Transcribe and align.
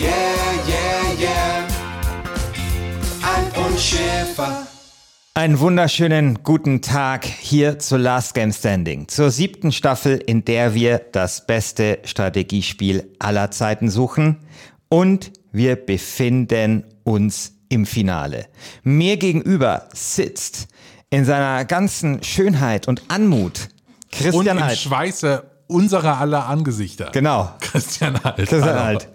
yeah, 0.00 0.08
yeah, 0.66 1.66
und 3.66 3.80
Schäfer. 3.80 4.66
Einen 5.34 5.58
wunderschönen 5.60 6.42
guten 6.42 6.82
Tag 6.82 7.24
hier 7.24 7.78
zu 7.78 7.96
Last 7.96 8.34
Game 8.34 8.52
Standing, 8.52 9.08
zur 9.08 9.30
siebten 9.30 9.72
Staffel, 9.72 10.16
in 10.16 10.44
der 10.44 10.74
wir 10.74 10.98
das 10.98 11.46
beste 11.46 11.98
Strategiespiel 12.04 13.12
aller 13.18 13.50
Zeiten 13.50 13.88
suchen 13.88 14.38
und 14.88 15.32
wir 15.52 15.76
befinden 15.76 16.84
uns 17.04 17.52
im 17.68 17.86
Finale. 17.86 18.46
Mir 18.82 19.16
gegenüber 19.16 19.88
sitzt 19.92 20.68
in 21.10 21.24
seiner 21.24 21.64
ganzen 21.64 22.22
Schönheit 22.22 22.88
und 22.88 23.02
Anmut 23.08 23.68
Christian 24.10 24.34
und 24.34 24.46
im 24.48 24.62
Alt. 24.62 24.78
Schweiße 24.78 25.44
unserer 25.66 26.18
aller 26.18 26.46
Angesichter. 26.46 27.10
Genau. 27.12 27.52
Christian 27.60 28.16
Alt. 28.22 28.36
Christian. 28.36 28.78
Alt. 28.78 29.08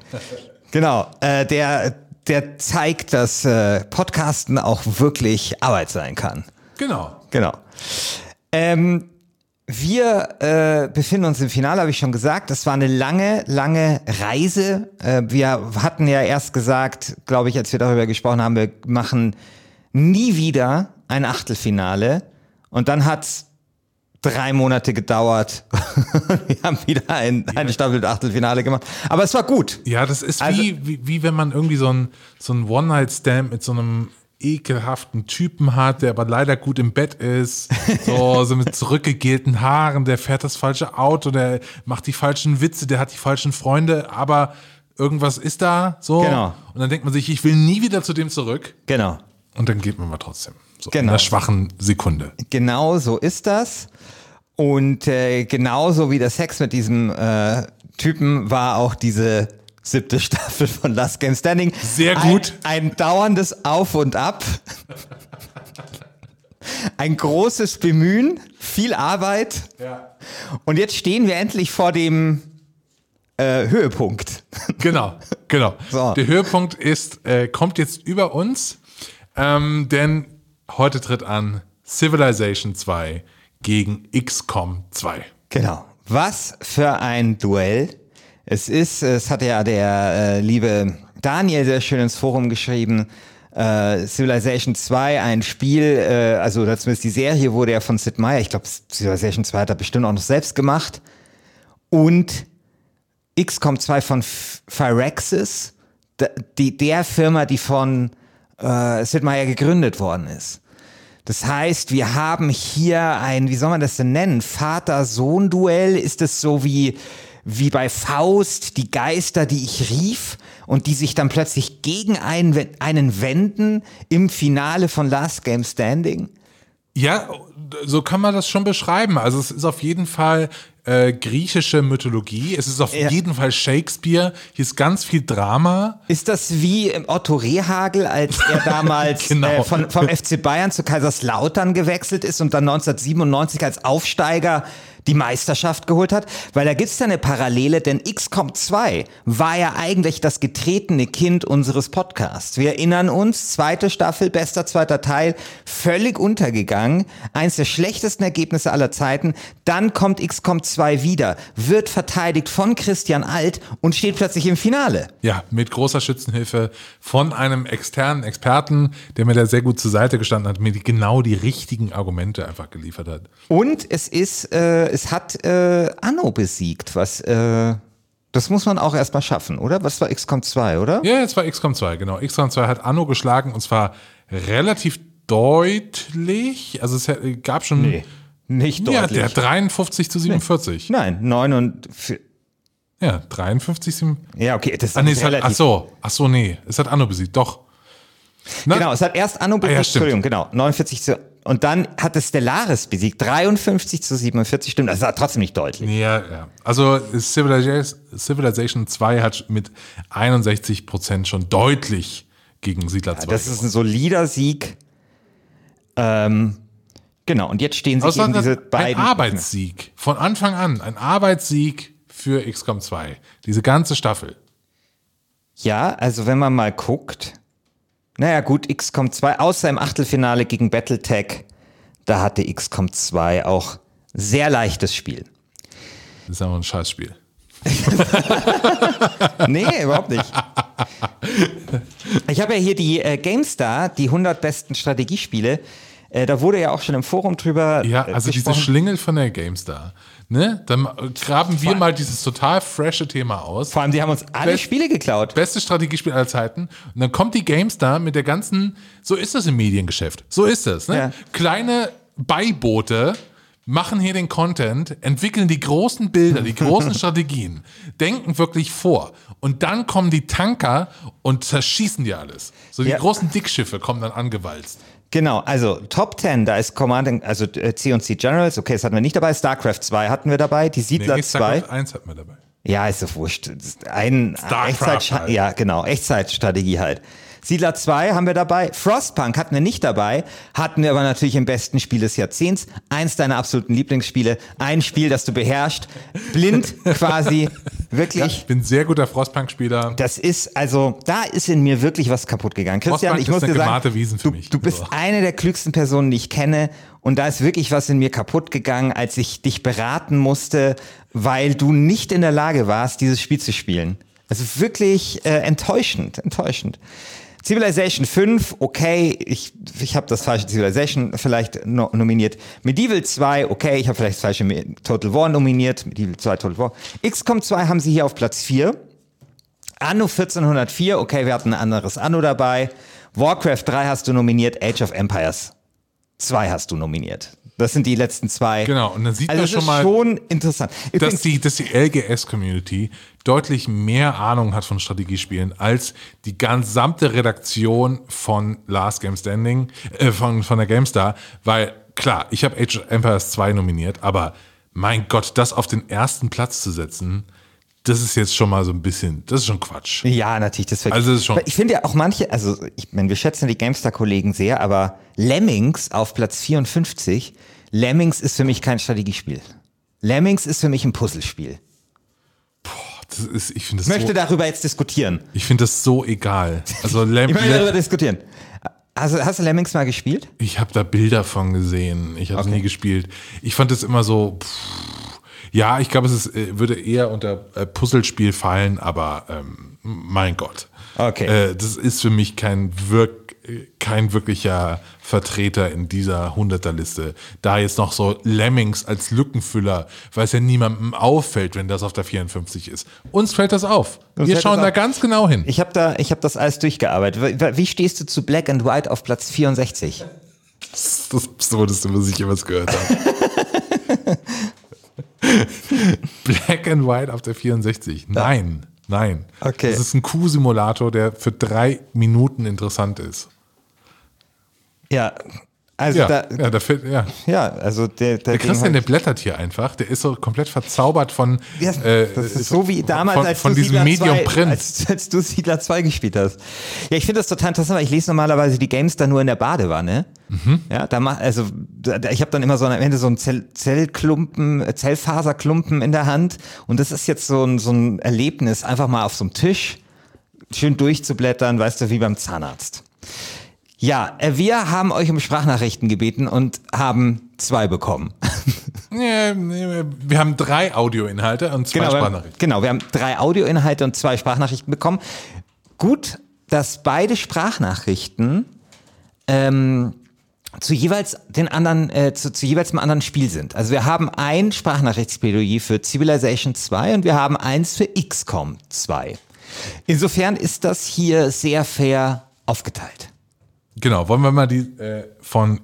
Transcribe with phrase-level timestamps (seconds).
[0.74, 1.06] Genau.
[1.22, 1.94] Äh, der,
[2.28, 6.46] der zeigt, dass äh, Podcasten auch wirklich Arbeit sein kann.
[6.80, 7.16] Genau.
[7.30, 7.52] Genau.
[8.52, 9.08] Ähm,
[9.68, 12.50] wir äh, befinden uns im Finale, habe ich schon gesagt.
[12.50, 14.90] Das war eine lange, lange Reise.
[14.98, 19.36] Äh, wir hatten ja erst gesagt, glaube ich, als wir darüber gesprochen haben, wir machen
[19.92, 22.24] nie wieder ein Achtelfinale.
[22.72, 23.52] Und dann hat's
[24.24, 25.66] drei Monate gedauert.
[26.48, 28.84] wir haben wieder ein, eine Staffel Achtelfinale gemacht.
[29.10, 29.80] Aber es war gut.
[29.86, 32.08] Ja, das ist Also- wie, wie, wie wenn man irgendwie so ein,
[32.40, 37.14] so ein One-Night-Stand mit so einem ekelhaften Typen hat, der aber leider gut im Bett
[37.16, 37.70] ist,
[38.06, 42.88] so, so mit zurückgegelten Haaren, der fährt das falsche Auto, der macht die falschen Witze,
[42.88, 44.54] der hat die falschen Freunde, aber
[44.98, 46.22] irgendwas ist da so.
[46.22, 46.54] Genau.
[46.74, 48.76] Und dann denkt man sich, ich will nie wieder zu dem zurück.
[48.86, 49.18] Genau.
[49.56, 50.54] Und dann geht man mal trotzdem.
[50.84, 51.12] So in Genau.
[51.14, 52.34] einer schwachen Sekunde.
[52.50, 53.88] Genau so ist das.
[54.58, 57.64] Und äh, genauso wie der Sex mit diesem äh,
[57.98, 59.48] Typen war auch diese
[59.82, 61.72] siebte Staffel von Last Game Standing.
[61.82, 62.54] Sehr gut.
[62.64, 64.44] Ein, ein dauerndes Auf und Ab.
[66.98, 69.62] Ein großes Bemühen, viel Arbeit.
[69.80, 70.16] Ja.
[70.66, 72.42] Und jetzt stehen wir endlich vor dem
[73.38, 74.44] äh, Höhepunkt.
[74.80, 75.18] Genau,
[75.48, 75.76] genau.
[75.90, 76.14] So.
[76.14, 78.80] Der Höhepunkt ist, äh, kommt jetzt über uns,
[79.38, 80.26] ähm, denn
[80.78, 83.24] heute tritt an Civilization 2
[83.62, 85.24] gegen XCOM 2.
[85.50, 85.86] Genau.
[86.08, 87.90] Was für ein Duell.
[88.46, 93.08] Es ist, es hat ja der äh, liebe Daniel sehr schön ins Forum geschrieben.
[93.52, 98.42] Äh, Civilization 2, ein Spiel, äh, also zumindest die Serie wurde ja von Sid Meier,
[98.42, 101.02] ich glaube Civilization 2 hat er bestimmt auch noch selbst gemacht.
[101.90, 102.48] Und
[103.40, 104.24] XCOM 2 von
[106.58, 108.12] die, der Firma, die von
[108.58, 110.63] äh, Sid Meier gegründet worden ist.
[111.26, 114.42] Das heißt, wir haben hier ein, wie soll man das denn nennen?
[114.42, 115.96] Vater-Sohn-Duell?
[115.96, 116.98] Ist es so wie,
[117.46, 122.68] wie bei Faust, die Geister, die ich rief und die sich dann plötzlich gegen einen,
[122.80, 126.30] einen wenden im Finale von Last Game Standing?
[126.96, 127.30] Ja,
[127.86, 129.18] so kann man das schon beschreiben.
[129.18, 130.50] Also es ist auf jeden Fall
[130.86, 132.56] äh, griechische Mythologie.
[132.58, 133.10] Es ist auf Ja.
[133.10, 134.34] jeden Fall Shakespeare.
[134.54, 136.02] Hier ist ganz viel Drama.
[136.10, 139.48] Ist das wie Otto Rehagel, als er damals Genau.
[139.48, 144.64] äh, von, vom FC Bayern zu Kaiserslautern gewechselt ist und dann 1997 als Aufsteiger
[145.08, 146.26] die Meisterschaft geholt hat?
[146.54, 151.46] Weil da gibt's da eine Parallele, denn XCOM 2 war ja eigentlich das getretene Kind
[151.46, 152.58] unseres Podcasts.
[152.58, 155.36] Wir erinnern uns, zweite Staffel, bester zweiter Teil,
[155.66, 159.34] völlig untergegangen, eins der schlechtesten Ergebnisse aller Zeiten.
[159.66, 165.08] Dann kommt XCOM 2 wieder, wird verteidigt von Christian Alt und steht plötzlich im Finale.
[165.22, 170.18] Ja, mit großer Schützenhilfe von einem externen Experten, der mir da sehr gut zur Seite
[170.18, 173.22] gestanden hat, mir genau die richtigen Argumente einfach geliefert hat.
[173.48, 177.76] Und es ist, äh, es hat äh, Anno besiegt, was, äh,
[178.32, 179.84] das muss man auch erstmal schaffen, oder?
[179.84, 181.02] Was war XCOM 2, oder?
[181.04, 182.18] Ja, jetzt war XCOM 2, genau.
[182.20, 183.94] XCOM 2 hat Anno geschlagen und zwar
[184.32, 186.82] relativ deutlich.
[186.82, 187.08] Also es
[187.44, 187.82] gab schon.
[187.82, 188.04] Nee,
[188.48, 189.20] nicht Ja, deutlich.
[189.20, 190.90] der 53 zu 47.
[190.90, 191.88] Nein, 9 und,
[193.00, 194.18] Ja, 53 zu.
[194.38, 195.46] ja, okay, das ist Ah, nee, es hat, relativ.
[195.52, 197.60] ach so, ach so, nee, es hat Anno besiegt, doch.
[198.66, 199.88] Na, Genau, es hat erst Anno besiegt, Ah, ja.
[199.88, 205.02] Entschuldigung, genau, 49 zu, und dann hat es Stellaris besiegt, 53 zu 47, stimmt, das
[205.02, 205.90] war trotzdem nicht deutlich.
[205.90, 206.48] Ja, ja.
[206.64, 209.72] Also Civilization, Civilization 2 hat mit
[210.10, 212.28] 61 Prozent schon deutlich
[212.62, 214.78] gegen Siedler 2 Das ist ein solider Sieg.
[215.96, 216.58] Ähm,
[217.26, 219.02] genau, und jetzt stehen sich Also eben diese ein beiden.
[219.04, 219.92] Arbeitssieg.
[219.96, 220.82] Von Anfang an.
[220.82, 223.18] Ein Arbeitssieg für XCOM 2.
[223.46, 224.38] Diese ganze Staffel.
[225.56, 227.34] Ja, also wenn man mal guckt,
[228.18, 231.46] naja gut, XCOM 2, außer im Achtelfinale gegen Battletech,
[232.06, 233.80] da hatte XCOM 2 auch
[234.14, 235.24] sehr leichtes Spiel.
[236.28, 237.16] Das ist aber ein Scheißspiel.
[239.48, 240.26] Nee, überhaupt nicht.
[242.30, 245.60] Ich habe ja hier die äh, GameStar, die 100 besten Strategiespiele.
[246.10, 248.64] Äh, da wurde ja auch schon im Forum drüber Ja, äh, also diese gesprochen.
[248.64, 249.94] Schlingel von der GameStar.
[250.34, 250.64] Ne?
[250.66, 253.72] Dann graben wir mal dieses total frische Thema aus.
[253.72, 255.36] Vor allem, die haben uns alle Best- Spiele geklaut.
[255.36, 256.70] Beste Strategiespiel aller Zeiten.
[256.96, 260.24] Und dann kommt die GameStar mit der ganzen, so ist das im Mediengeschäft.
[260.30, 260.88] So ist das.
[260.88, 260.98] Ne?
[260.98, 261.12] Ja.
[261.34, 263.14] Kleine Beiboote
[263.66, 267.64] machen hier den Content, entwickeln die großen Bilder, die großen Strategien,
[268.00, 269.14] denken wirklich vor.
[269.40, 270.90] Und dann kommen die Tanker
[271.22, 272.52] und zerschießen dir alles.
[272.72, 272.98] So die Ja.
[272.98, 274.80] großen Dickschiffe kommen dann angewalzt.
[275.14, 278.96] Genau, also Top 10, da ist Command, and- also äh, C&C Generals, okay, das hatten
[278.96, 279.32] wir nicht dabei.
[279.32, 281.38] StarCraft 2 hatten wir dabei, die Siedler Nee, 2.
[281.60, 282.34] StarCraft 1 hatten wir dabei.
[282.64, 283.52] Ja, ist doch wurscht.
[283.92, 285.30] Ein StarCraft Echtzeit halt.
[285.30, 287.04] Ja, genau, Echtzeitstrategie halt.
[287.44, 288.72] Siedler 2 haben wir dabei.
[288.72, 290.24] Frostpunk hatten wir nicht dabei,
[290.54, 292.68] hatten wir aber natürlich im besten Spiel des Jahrzehnts.
[292.90, 294.38] Eins deiner absoluten Lieblingsspiele.
[294.60, 295.88] Ein Spiel, das du beherrschst.
[296.32, 297.50] Blind quasi.
[297.92, 298.26] Wirklich.
[298.26, 299.94] Ich bin sehr guter Frostpunk-Spieler.
[299.98, 302.80] Das ist, also, da ist in mir wirklich was kaputt gegangen.
[302.80, 304.50] Christian, Frostpunk ich muss dir sagen, Wiesen für du, mich.
[304.50, 304.88] du bist So.
[304.90, 306.70] eine der klügsten Personen, die ich kenne.
[307.02, 310.76] Und da ist wirklich was in mir kaputt gegangen, als ich dich beraten musste,
[311.12, 313.98] weil du nicht in der Lage warst, dieses Spiel zu spielen.
[314.30, 316.80] Also wirklich äh, enttäuschend, enttäuschend.
[317.46, 322.38] Civilization 5, okay, ich, ich habe das falsche Civilization vielleicht no, nominiert.
[322.64, 324.46] Medieval 2, okay, ich habe vielleicht das falsche
[324.84, 325.86] Total War nominiert.
[325.86, 326.72] Medieval 2, Total War.
[327.06, 328.74] XCOM 2 haben sie hier auf Platz 4.
[329.80, 332.70] Anno 1404, okay, wir hatten ein anderes Anno dabei.
[333.14, 335.52] Warcraft 3 hast du nominiert, Age of Empires
[336.20, 337.38] 2 hast du nominiert.
[337.64, 338.66] Das sind die letzten zwei.
[338.66, 340.72] Genau, und dann sieht also man schon ist mal, schon interessant.
[340.72, 342.90] dass Übrigens, die, dass die LGS-Community
[343.24, 345.94] deutlich mehr Ahnung hat von Strategiespielen als
[346.26, 352.44] die gesamte Redaktion von Last Game Standing, äh, von, von der GameStar, weil klar, ich
[352.44, 354.34] habe Age of Empires 2 nominiert, aber
[354.74, 357.24] mein Gott, das auf den ersten Platz zu setzen,
[357.84, 360.06] das ist jetzt schon mal so ein bisschen, das ist schon Quatsch.
[360.06, 363.10] ja, natürlich, das Also das ist schon- Ich finde ja auch manche, also ich meine,
[363.10, 367.34] wir schätzen die GameStar-Kollegen sehr, aber Lemmings auf Platz 54,
[367.76, 369.42] Lemmings ist für mich kein Strategiespiel.
[370.00, 371.58] Lemmings ist für mich ein Puzzlespiel.
[373.10, 375.22] Das ist, ich finde Ich möchte so, darüber jetzt diskutieren.
[375.34, 376.64] ich finde das so egal.
[376.84, 378.18] Also Lem, Ich möchte darüber diskutieren.
[378.96, 380.28] Also, hast du Lemmings mal gespielt?
[380.38, 382.16] ich habe da Bilder von gesehen.
[382.18, 382.58] Ich habe es Okay.
[382.58, 383.08] nie gespielt.
[383.42, 384.38] Ich fand es immer so.
[384.40, 384.48] Pff,
[385.54, 390.36] ja, ich glaube, es ist, äh, würde eher unter äh, Puzzlespiel fallen, aber ähm, mein
[390.36, 390.68] Gott.
[390.98, 391.26] Okay.
[391.26, 393.24] Äh, das ist für mich kein wirk
[393.80, 397.14] kein wirklicher Vertreter in dieser Hunderterliste.
[397.42, 401.92] Da jetzt noch so Lemmings als Lückenfüller, weil es ja niemandem auffällt, wenn das auf
[401.92, 402.88] der 54 ist.
[403.12, 404.00] Uns fällt das auf.
[404.16, 404.74] Uns Wir schauen da auf.
[404.74, 405.44] ganz genau hin.
[405.46, 407.22] Ich habe da, ich habe das alles durchgearbeitet.
[407.22, 410.06] Wie, wie stehst du zu Black and White auf Platz 64?
[410.72, 414.18] Das ist das Absurdeste, was ich jemals gehört habe.
[416.24, 418.08] Black and White auf der 64.
[418.10, 419.26] Nein, nein.
[419.42, 419.72] Okay.
[419.72, 423.30] Das ist ein Kuh-Simulator, der für drei Minuten interessant ist.
[424.92, 425.14] Ja,
[425.76, 427.06] also Ja, da, ja, da fällt, ja.
[427.26, 429.76] ja, also der, der, Der Christian, der blättert hier einfach.
[429.76, 433.42] Der ist so komplett verzaubert von, Ja, äh, das ist so wie damals, von, als
[433.42, 434.52] von du diesem Medium 2, Print.
[434.52, 436.40] Als, als du Siedler 2 gespielt hast.
[436.92, 439.28] Ja, ich finde das total interessant, weil ich lese normalerweise die Games dann nur in
[439.28, 440.06] der Badewanne.
[440.30, 440.62] Mhm.
[440.72, 443.50] Ja, da mach, also da, ich habe dann immer so am Ende so einen Zell,
[443.54, 446.38] Zellklumpen, äh, Zellfaserklumpen in der Hand
[446.68, 449.80] und das ist jetzt so ein, so ein Erlebnis, einfach mal auf so einem Tisch
[450.52, 452.84] schön durchzublättern, weißt du, wie beim Zahnarzt.
[453.84, 458.14] Ja, äh, wir haben euch um Sprachnachrichten gebeten und haben zwei bekommen.
[458.96, 462.38] Ja, wir haben drei Audioinhalte und zwei Genau, Sprachnachrichten.
[462.38, 465.00] genau, wir haben drei Audioinhalte und zwei Sprachnachrichten bekommen.
[465.80, 468.46] Gut, dass beide Sprachnachrichten
[469.26, 469.96] ähm,
[470.60, 473.56] zu jeweils den anderen, äh, zu, zu jeweils einem anderen Spiel sind.
[473.56, 479.18] Also wir haben ein Sprachnachrichtsplädoyer für Civilization 2 und wir haben eins für XCOM 2.
[479.88, 483.10] Insofern ist das hier sehr fair aufgeteilt.
[483.76, 485.62] Genau, wollen wir mal die äh, von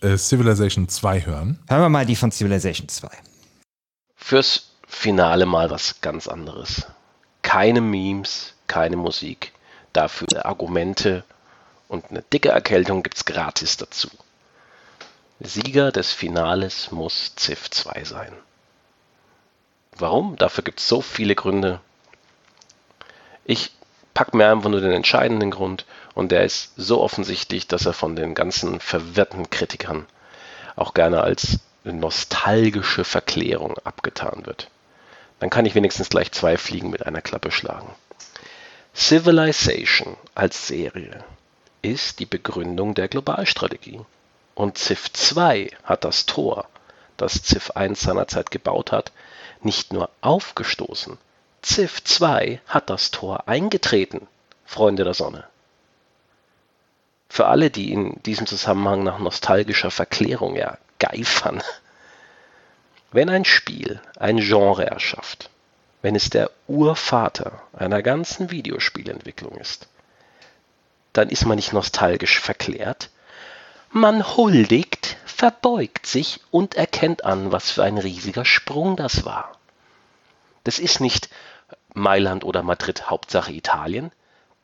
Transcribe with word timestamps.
äh, 0.00 0.16
Civilization 0.16 0.88
2 0.88 1.26
hören? 1.26 1.58
Hören 1.68 1.82
wir 1.82 1.88
mal 1.88 2.06
die 2.06 2.16
von 2.16 2.30
Civilization 2.30 2.88
2. 2.88 3.08
Fürs 4.16 4.70
Finale 4.86 5.44
mal 5.46 5.70
was 5.70 6.00
ganz 6.00 6.28
anderes. 6.28 6.86
Keine 7.42 7.80
Memes, 7.80 8.54
keine 8.66 8.96
Musik. 8.96 9.52
Dafür 9.92 10.46
Argumente 10.46 11.24
und 11.88 12.10
eine 12.10 12.22
dicke 12.22 12.48
Erkältung 12.48 13.02
gibt's 13.02 13.24
gratis 13.24 13.76
dazu. 13.76 14.08
Sieger 15.40 15.92
des 15.92 16.12
Finales 16.12 16.90
muss 16.90 17.34
Civ 17.36 17.70
2 17.70 18.04
sein. 18.04 18.32
Warum? 19.96 20.36
Dafür 20.36 20.64
gibt's 20.64 20.88
so 20.88 21.02
viele 21.02 21.34
Gründe. 21.34 21.80
Ich 23.44 23.72
pack 24.14 24.32
mir 24.32 24.50
einfach 24.50 24.70
nur 24.70 24.80
den 24.80 24.92
entscheidenden 24.92 25.50
Grund 25.50 25.84
Und 26.14 26.30
der 26.30 26.44
ist 26.44 26.72
so 26.76 27.00
offensichtlich, 27.00 27.66
dass 27.66 27.86
er 27.86 27.92
von 27.92 28.14
den 28.16 28.34
ganzen 28.34 28.80
verwirrten 28.80 29.50
Kritikern 29.50 30.06
auch 30.76 30.94
gerne 30.94 31.22
als 31.22 31.58
nostalgische 31.84 33.04
Verklärung 33.04 33.76
abgetan 33.84 34.46
wird. 34.46 34.70
Dann 35.40 35.50
kann 35.50 35.66
ich 35.66 35.74
wenigstens 35.74 36.08
gleich 36.08 36.32
zwei 36.32 36.56
Fliegen 36.56 36.90
mit 36.90 37.04
einer 37.04 37.20
Klappe 37.20 37.50
schlagen. 37.50 37.90
Civilization 38.94 40.16
als 40.34 40.68
Serie 40.68 41.24
ist 41.82 42.20
die 42.20 42.26
Begründung 42.26 42.94
der 42.94 43.08
Globalstrategie. 43.08 44.00
Und 44.54 44.78
Civ 44.78 45.12
2 45.12 45.70
hat 45.82 46.04
das 46.04 46.26
Tor, 46.26 46.68
das 47.16 47.42
Civ 47.42 47.72
1 47.72 48.00
seinerzeit 48.00 48.52
gebaut 48.52 48.92
hat, 48.92 49.10
nicht 49.62 49.92
nur 49.92 50.10
aufgestoßen, 50.20 51.18
Civ 51.64 52.04
2 52.04 52.60
hat 52.68 52.88
das 52.88 53.10
Tor 53.10 53.48
eingetreten, 53.48 54.28
Freunde 54.64 55.02
der 55.02 55.14
Sonne. 55.14 55.44
Für 57.28 57.46
alle, 57.46 57.70
die 57.70 57.92
in 57.92 58.22
diesem 58.22 58.46
Zusammenhang 58.46 59.02
nach 59.02 59.18
nostalgischer 59.18 59.90
Verklärung 59.90 60.56
ja 60.56 60.78
geifern. 60.98 61.62
Wenn 63.12 63.28
ein 63.28 63.44
Spiel 63.44 64.00
ein 64.18 64.38
Genre 64.38 64.86
erschafft, 64.86 65.50
wenn 66.02 66.16
es 66.16 66.30
der 66.30 66.50
Urvater 66.68 67.62
einer 67.72 68.02
ganzen 68.02 68.50
Videospielentwicklung 68.50 69.56
ist, 69.56 69.88
dann 71.12 71.30
ist 71.30 71.46
man 71.46 71.56
nicht 71.56 71.72
nostalgisch 71.72 72.40
verklärt. 72.40 73.10
Man 73.90 74.36
huldigt, 74.36 75.16
verbeugt 75.24 76.06
sich 76.06 76.40
und 76.50 76.74
erkennt 76.74 77.24
an, 77.24 77.52
was 77.52 77.70
für 77.70 77.84
ein 77.84 77.98
riesiger 77.98 78.44
Sprung 78.44 78.96
das 78.96 79.24
war. 79.24 79.56
Das 80.64 80.78
ist 80.78 81.00
nicht 81.00 81.28
Mailand 81.94 82.44
oder 82.44 82.62
Madrid, 82.62 83.08
Hauptsache 83.08 83.52
Italien. 83.52 84.10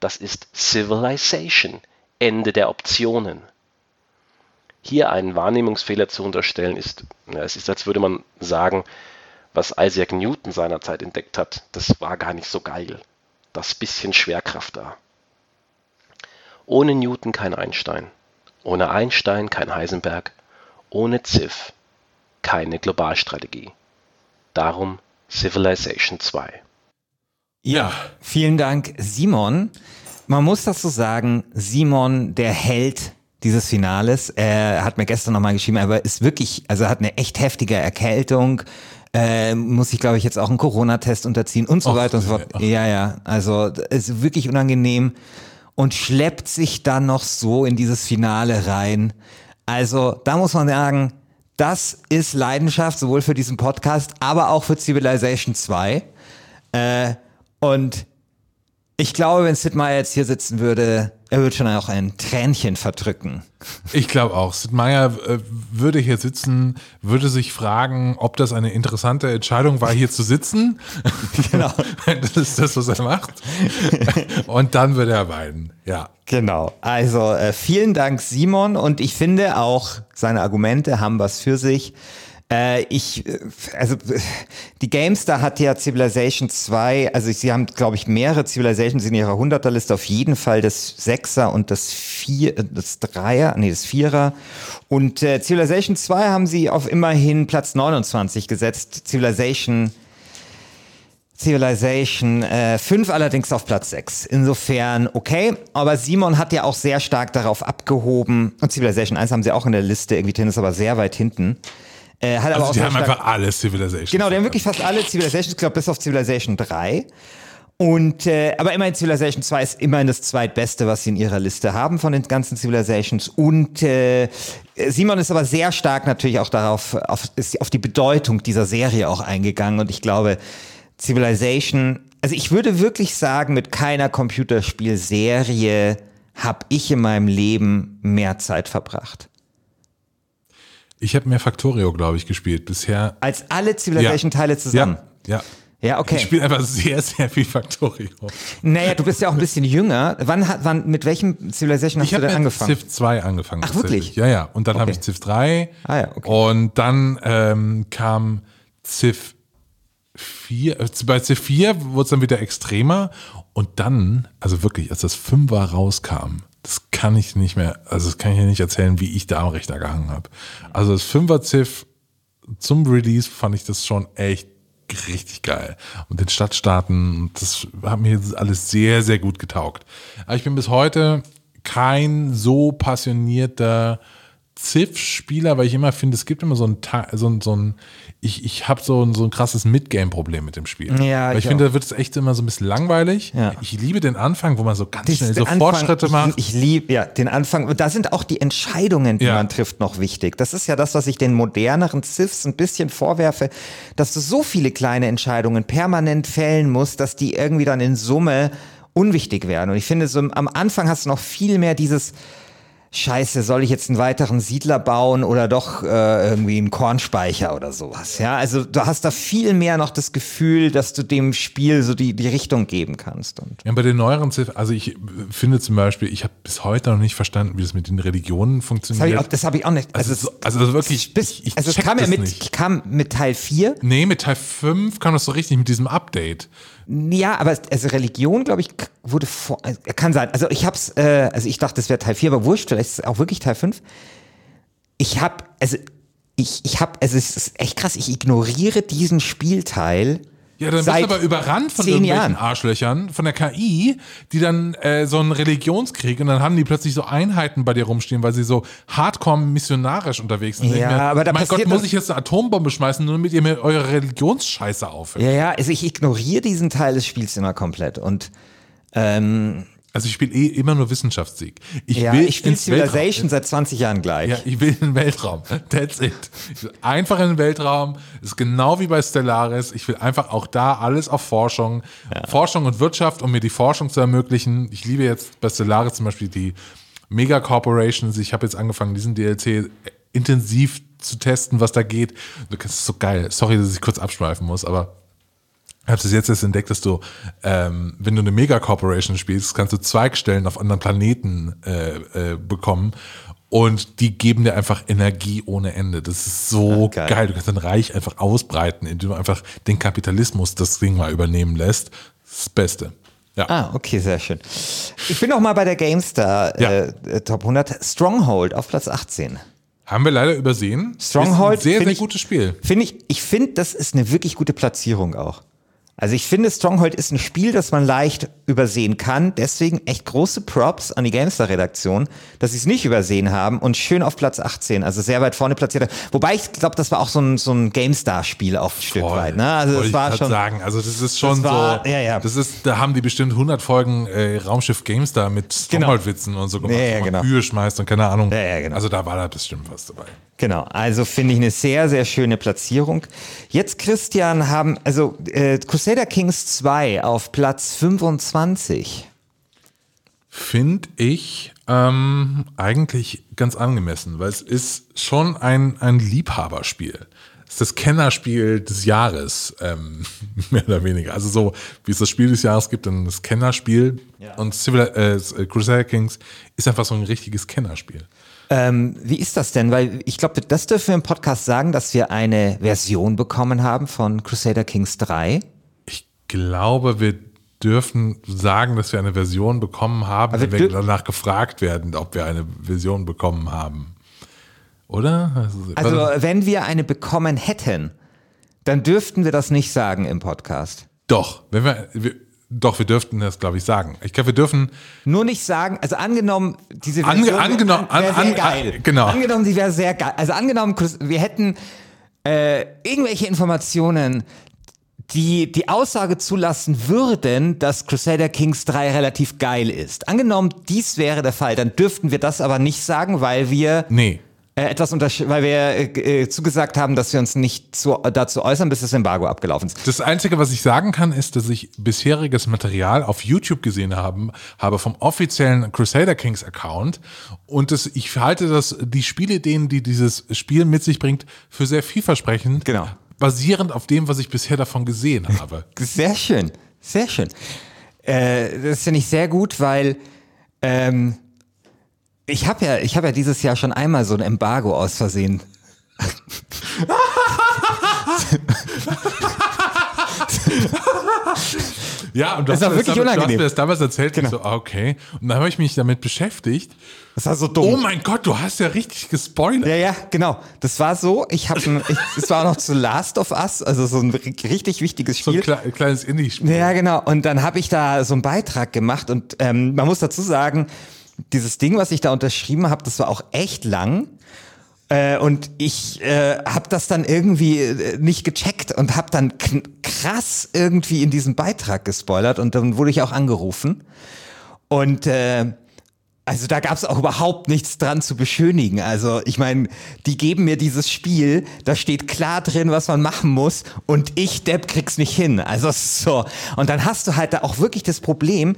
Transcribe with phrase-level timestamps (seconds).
[0.00, 1.81] Das ist Civilization,
[2.21, 3.43] Ende der Optionen.
[4.83, 8.85] Hier einen Wahrnehmungsfehler zu unterstellen, ist, ja, es ist, als würde man sagen,
[9.53, 13.00] was Isaac Newton seinerzeit entdeckt hat, das war gar nicht so geil.
[13.53, 14.97] Das bisschen Schwerkraft da.
[16.67, 18.11] Ohne Newton kein Einstein.
[18.62, 20.33] Ohne Einstein kein Heisenberg.
[20.89, 21.73] Ohne Civ
[22.43, 23.73] keine Globalstrategie.
[24.55, 24.99] Darum
[25.31, 26.62] Civilization 2.
[27.62, 29.71] Ja, vielen Dank, Simon.
[30.31, 35.55] Man muss das so sagen, Simon, der Held dieses Finales, er hat mir gestern nochmal
[35.55, 38.63] geschrieben, aber ist wirklich, also hat eine echt heftige Erkältung,
[39.13, 42.23] äh, muss ich glaube ich jetzt auch einen Corona-Test unterziehen und so Och, weiter und
[42.23, 42.47] so fort.
[42.61, 45.15] Ja, ja, also ist wirklich unangenehm
[45.75, 49.13] und schleppt sich dann noch so in dieses Finale rein.
[49.67, 51.13] Also da muss man sagen,
[51.57, 56.05] das ist Leidenschaft, sowohl für diesen Podcast, aber auch für Civilization 2.
[56.71, 57.15] Äh,
[57.59, 58.07] und
[59.00, 62.76] ich glaube, wenn Sid Meier jetzt hier sitzen würde, er würde schon auch ein Tränchen
[62.76, 63.42] verdrücken.
[63.95, 64.52] Ich glaube auch.
[64.52, 65.38] Sid Meier äh,
[65.73, 70.78] würde hier sitzen, würde sich fragen, ob das eine interessante Entscheidung war, hier zu sitzen.
[71.50, 71.73] Genau.
[72.21, 73.33] das ist das, was er macht.
[74.47, 75.73] Und dann würde er weinen.
[75.85, 76.11] Ja.
[76.26, 76.73] Genau.
[76.80, 78.76] Also äh, vielen Dank, Simon.
[78.76, 81.95] Und ich finde auch, seine Argumente haben was für sich.
[82.52, 83.25] Äh, ich,
[83.78, 83.95] also
[84.83, 89.35] die GameStar hat ja Civilization 2, also sie haben, glaube ich, mehrere Civilizations in ihrer
[89.35, 94.33] 100er-Liste, auf jeden Fall das Sechser und das Vier, äh, das Dreier, nee, das Vierer.
[94.88, 99.07] Und äh, Civilization 2 haben sie auf immerhin Platz 29 gesetzt.
[99.07, 99.92] Civilization
[101.38, 104.26] Civilization äh, 5 allerdings auf Platz 6.
[104.26, 108.52] Insofern okay, aber Simon hat ja auch sehr stark darauf abgehoben.
[108.61, 111.57] Und Civilization 1 haben sie auch in der Liste, irgendwie ist aber sehr weit hinten.
[112.21, 114.11] Äh, hat also aber auch die haben einfach alle Civilizations.
[114.11, 117.07] Genau, die haben wirklich fast alle Civilizations, ich glaube bis auf Civilization 3.
[117.79, 121.73] Und äh, aber immerhin Civilization 2 ist immerhin das zweitbeste, was sie in ihrer Liste
[121.73, 123.29] haben von den ganzen Civilizations.
[123.29, 124.29] Und äh,
[124.77, 129.09] Simon ist aber sehr stark natürlich auch darauf, auf, ist auf die Bedeutung dieser Serie
[129.09, 129.81] auch eingegangen.
[129.81, 130.37] Und ich glaube,
[131.00, 135.97] Civilization, also ich würde wirklich sagen, mit keiner Computerspielserie
[136.35, 139.30] habe ich in meinem Leben mehr Zeit verbracht.
[141.00, 143.16] Ich habe mehr Factorio, glaube ich, gespielt bisher.
[143.21, 144.99] Als alle Civilization-Teile zusammen.
[145.26, 145.42] Ja, ja.
[145.83, 146.16] Ja, okay.
[146.16, 148.11] Ich spiele einfach sehr, sehr viel Factorio.
[148.61, 150.14] Naja, du bist ja auch ein bisschen jünger.
[150.21, 152.71] Wann hat, wann, mit welchem Civilization hast ich du denn angefangen?
[152.73, 153.62] Ich habe Civ 2 angefangen.
[153.64, 154.14] Ach, wirklich?
[154.14, 154.45] Ja, ja.
[154.52, 154.80] Und dann okay.
[154.83, 155.71] habe ich Civ 3.
[155.85, 156.28] Ah, ja, okay.
[156.28, 158.42] Und dann ähm, kam
[158.85, 159.35] Civ
[160.16, 160.80] 4.
[160.80, 163.11] Äh, bei Civ 4 wurde es dann wieder extremer.
[163.54, 168.19] Und dann, also wirklich, als das 5er rauskam, das kann ich nicht mehr, also das
[168.19, 170.29] kann ich ja nicht erzählen, wie ich da am Rechner gehangen habe.
[170.73, 171.87] Also das 5er Ziff
[172.59, 174.49] zum Release fand ich das schon echt
[175.09, 175.76] richtig geil.
[176.09, 179.85] Und den Stadtstaaten, das hat mir alles sehr, sehr gut getaugt.
[180.26, 181.23] Aber ich bin bis heute
[181.62, 184.00] kein so passionierter
[184.59, 186.79] Civ-Spieler, weil ich immer finde, es gibt immer so ein,
[187.12, 187.75] so ein, so ein
[188.23, 190.89] ich, ich habe so ein, so ein krasses Midgame-Problem mit dem Spiel.
[191.03, 193.33] Ja, Weil ich, ich finde, da wird es echt immer so ein bisschen langweilig.
[193.35, 193.55] Ja.
[193.62, 196.35] Ich liebe den Anfang, wo man so ganz das schnell so Anfang, Fortschritte macht.
[196.37, 197.67] Ich, ich liebe ja den Anfang.
[197.67, 199.35] Und da sind auch die Entscheidungen, die ja.
[199.35, 200.37] man trifft, noch wichtig.
[200.37, 203.49] Das ist ja das, was ich den moderneren Civs ein bisschen vorwerfe,
[203.97, 208.50] dass du so viele kleine Entscheidungen permanent fällen musst, dass die irgendwie dann in Summe
[208.93, 209.71] unwichtig werden.
[209.71, 212.12] Und ich finde, so am Anfang hast du noch viel mehr dieses
[212.93, 217.73] Scheiße, soll ich jetzt einen weiteren Siedler bauen oder doch äh, irgendwie einen Kornspeicher oder
[217.73, 218.19] sowas?
[218.19, 221.95] Ja, also du hast da viel mehr noch das Gefühl, dass du dem Spiel so
[221.95, 223.39] die, die Richtung geben kannst.
[223.39, 224.97] Und ja, bei den neueren Ziff also ich
[225.31, 228.61] finde zum Beispiel, ich habe bis heute noch nicht verstanden, wie das mit den Religionen
[228.61, 229.33] funktioniert.
[229.33, 229.95] Das habe ich, hab ich, auch nicht.
[229.95, 232.43] Also, also, es, also wirklich, ich, ich also es kam ja mit, nicht.
[232.43, 233.77] ich kam mit Teil 4.
[233.83, 236.49] Nee, mit Teil 5 kam das so richtig mit diesem Update.
[236.93, 238.69] Ja, aber also Religion, glaube ich,
[239.05, 240.29] wurde vor, äh, kann sein.
[240.33, 242.99] Also ich hab's, äh, also ich dachte, das wäre Teil 4, aber wurscht, vielleicht ist
[242.99, 243.81] es auch wirklich Teil 5.
[244.99, 245.77] Ich hab, also
[246.35, 250.21] ich, ich hab, also es ist echt krass, ich ignoriere diesen Spielteil.
[250.61, 252.37] Ja, dann bist du aber überrannt von irgendwelchen Jahren.
[252.37, 253.97] Arschlöchern, von der KI,
[254.31, 257.85] die dann äh, so einen Religionskrieg und dann haben die plötzlich so Einheiten bei dir
[257.85, 260.76] rumstehen, weil sie so hardcore missionarisch unterwegs sind.
[260.76, 263.40] Ja, mir, aber da mein Gott, muss ich jetzt eine Atombombe schmeißen, nur damit ihr
[263.40, 265.25] mir eure Religionsscheiße aufhört.
[265.25, 268.31] Ja, ja, also ich ignoriere diesen Teil des Spiels immer komplett und
[268.93, 271.61] ähm, Also ich spiele eh immer nur Wissenschaftssieg.
[271.87, 272.89] Ich ja, will ich spiele ins Weltraum.
[272.89, 274.31] Civilization seit 20 Jahren gleich.
[274.31, 275.43] Ja, ich will in den Weltraum.
[275.69, 276.13] That's it.
[276.55, 277.97] Ich will einfach in den Weltraum.
[278.23, 279.73] Ist genau wie bei Stellaris.
[279.73, 281.83] Ich will einfach auch da alles auf Forschung.
[282.29, 284.69] Forschung und Wirtschaft, um mir die Forschung zu ermöglichen.
[284.71, 286.55] Ich liebe jetzt bei Stellaris zum Beispiel die
[287.09, 288.17] Mega Corporations.
[288.19, 289.71] Ich habe jetzt angefangen, diesen DLC
[290.13, 292.15] intensiv zu testen, was da geht.
[292.51, 293.29] Das ist so geil.
[293.31, 295.00] Sorry, dass ich kurz abschweifen muss, aber
[295.87, 297.01] habe es jetzt erst entdeckt, dass du,
[297.43, 302.93] ähm, wenn du eine Mega-Corporation spielst, kannst du Zweigstellen auf anderen Planeten äh, äh, bekommen
[303.49, 306.03] und die geben dir einfach Energie ohne Ende.
[306.03, 307.09] Das ist so Ah, geil.
[307.09, 307.27] geil.
[307.29, 311.57] Du kannst dein Reich einfach ausbreiten, indem du einfach den Kapitalismus das Ding mal übernehmen
[311.57, 311.91] lässt.
[312.29, 312.93] Das, Beste.
[313.35, 313.49] Ja.
[313.49, 314.39] Ah, okay, sehr schön.
[315.09, 316.71] Ich bin noch mal bei der GameStar Ja.
[316.71, 317.83] äh, äh, Top 100.
[317.85, 319.39] Stronghold auf Platz 18.
[319.87, 320.97] Haben wir leider übersehen.
[321.01, 322.55] Stronghold Ist ein sehr, sehr ich- gutes Spiel.
[322.63, 325.43] Finde ich, ich finde, das ist eine wirklich gute Platzierung auch.
[326.00, 329.35] Also ich finde, Stronghold ist ein Spiel, das man leicht übersehen kann.
[329.37, 334.02] Deswegen echt große Props an die GameStar-Redaktion, dass sie es nicht übersehen haben und schön
[334.02, 335.90] auf Platz 18, also sehr weit vorne platziert.
[336.11, 339.37] Wobei ich glaube, das war auch so ein, so ein GameStar-Spiel auch ein Stück weit.
[339.37, 339.47] Ne?
[339.52, 340.30] Also das ich war schon.
[340.30, 340.62] sagen.
[340.62, 341.90] Also das ist schon Das war- so.
[341.90, 342.19] ja, ja.
[342.19, 346.61] Das ist, da haben die bestimmt 100 Folgen äh, Raumschiff GameStar mit Stronghold-Witzen und so
[346.61, 347.21] gemacht, Ja, ja, wo man genau.
[347.23, 348.30] Kühe schmeißt und keine Ahnung.
[348.33, 348.75] Ja, ja, genau.
[348.75, 350.07] Also da war da bestimmt was dabei.
[350.41, 353.07] Genau, also finde ich eine sehr, sehr schöne Platzierung.
[353.51, 359.07] Jetzt, Christian, haben, also äh, Crusader Kings 2 auf Platz 25.
[360.31, 367.07] Finde ich ähm, eigentlich ganz angemessen, weil es ist schon ein, ein Liebhaberspiel.
[367.47, 370.07] Es ist das Kennerspiel des Jahres, ähm,
[370.50, 371.13] mehr oder weniger.
[371.13, 371.53] Also so,
[371.85, 374.00] wie es das Spiel des Jahres gibt, dann das Kennerspiel.
[374.39, 376.19] Und Civil, äh, Crusader Kings
[376.57, 378.07] ist einfach so ein richtiges Kennerspiel.
[378.50, 379.71] Ähm, wie ist das denn?
[379.71, 383.86] Weil ich glaube, das dürfen wir im Podcast sagen, dass wir eine Version bekommen haben
[383.86, 385.41] von Crusader Kings 3.
[385.86, 387.15] Ich glaube, wir
[387.63, 392.15] dürfen sagen, dass wir eine Version bekommen haben, Aber wenn wir danach gefragt werden, ob
[392.15, 393.95] wir eine Version bekommen haben.
[394.89, 395.49] Oder?
[395.76, 397.93] Also, warte- wenn wir eine bekommen hätten,
[398.65, 400.89] dann dürften wir das nicht sagen im Podcast.
[401.06, 402.15] doch, wenn wir, wir
[402.50, 403.97] doch, wir dürften das, glaube ich, sagen.
[404.02, 404.71] Ich glaube, wir dürfen,
[405.04, 408.73] Nur nicht sagen, also angenommen, diese Ange- Version angenommen- wäre an- sehr an- geil.
[408.76, 409.06] an- genau.
[409.06, 410.13] Angenommen, sie wäre sehr geil.
[410.17, 411.54] Also angenommen, wir hätten
[412.26, 414.25] äh, irgendwelche Informationen,
[415.13, 420.08] die die Aussage zulassen würden, dass Crusader Kings 3 relativ geil ist.
[420.08, 424.21] Angenommen, dies wäre der Fall, dann dürften wir das aber nicht sagen, weil wir nee.
[424.56, 428.69] Äh, etwas weil wir äh, äh, zugesagt haben, dass wir uns nicht zu, dazu äußern,
[428.69, 429.86] bis das Embargo abgelaufen ist.
[429.86, 434.32] Das Einzige, was ich sagen kann, ist, dass ich bisheriges Material auf YouTube gesehen haben,
[434.58, 437.00] habe vom offiziellen Crusader Kings Account
[437.47, 441.84] und das, ich halte das, die Spielideen, die dieses Spiel mit sich bringt, für sehr
[441.84, 442.65] vielversprechend.
[442.65, 442.89] Genau.
[443.21, 445.65] Basierend auf dem, was ich bisher davon gesehen habe.
[445.78, 447.28] Sehr schön, sehr schön.
[448.02, 449.97] Äh, das finde ich sehr gut, weil
[450.60, 451.19] ähm,
[452.30, 455.43] ich habe ja, ich habe ja dieses Jahr schon einmal so ein Embargo aus Versehen.
[462.12, 463.36] Ja, und du Das hast, war mir wirklich das, damals- du hast unangenehm.
[463.38, 464.14] mir das damals erzählt.
[464.14, 464.30] Genau.
[464.30, 464.97] So, ah, okay.
[465.21, 466.73] Und dann habe ich mich damit beschäftigt.
[467.14, 467.64] Das war so dumm.
[467.75, 469.66] Oh mein Gott, du hast ja richtig gespoilert.
[469.69, 470.38] Ja, ja, genau.
[470.60, 471.26] Das war so.
[471.30, 471.60] Ich habe,
[472.16, 475.43] es war noch zu Last of Us, also so ein ri- richtig wichtiges So ein
[475.43, 475.56] Spiel.
[475.56, 476.50] kle kleines Indie-Spiel.
[476.50, 477.00] Ja, genau.
[477.04, 480.66] Und dann habe ich da so einen Beitrag gemacht und ähm, man muss dazu sagen,
[481.33, 484.09] dieses Ding, was ich da unterschrieben habe, das war auch echt lang.
[484.89, 489.35] Äh, und ich äh, habe das dann irgendwie äh, nicht gecheckt und habe dann
[489.83, 493.85] krass irgendwie in diesem Beitrag gespoilert und dann wurde ich auch angerufen.
[494.69, 495.52] Und äh,
[496.25, 498.80] also da gab es auch überhaupt nichts dran zu beschönigen.
[498.80, 499.69] Also ich meine,
[500.06, 504.45] die geben mir dieses Spiel, da steht klar drin, was man machen muss und ich,
[504.45, 505.41] Depp, krieg's nicht hin.
[505.41, 506.25] Also so.
[506.56, 508.56] Und dann hast du halt da auch wirklich das Problem,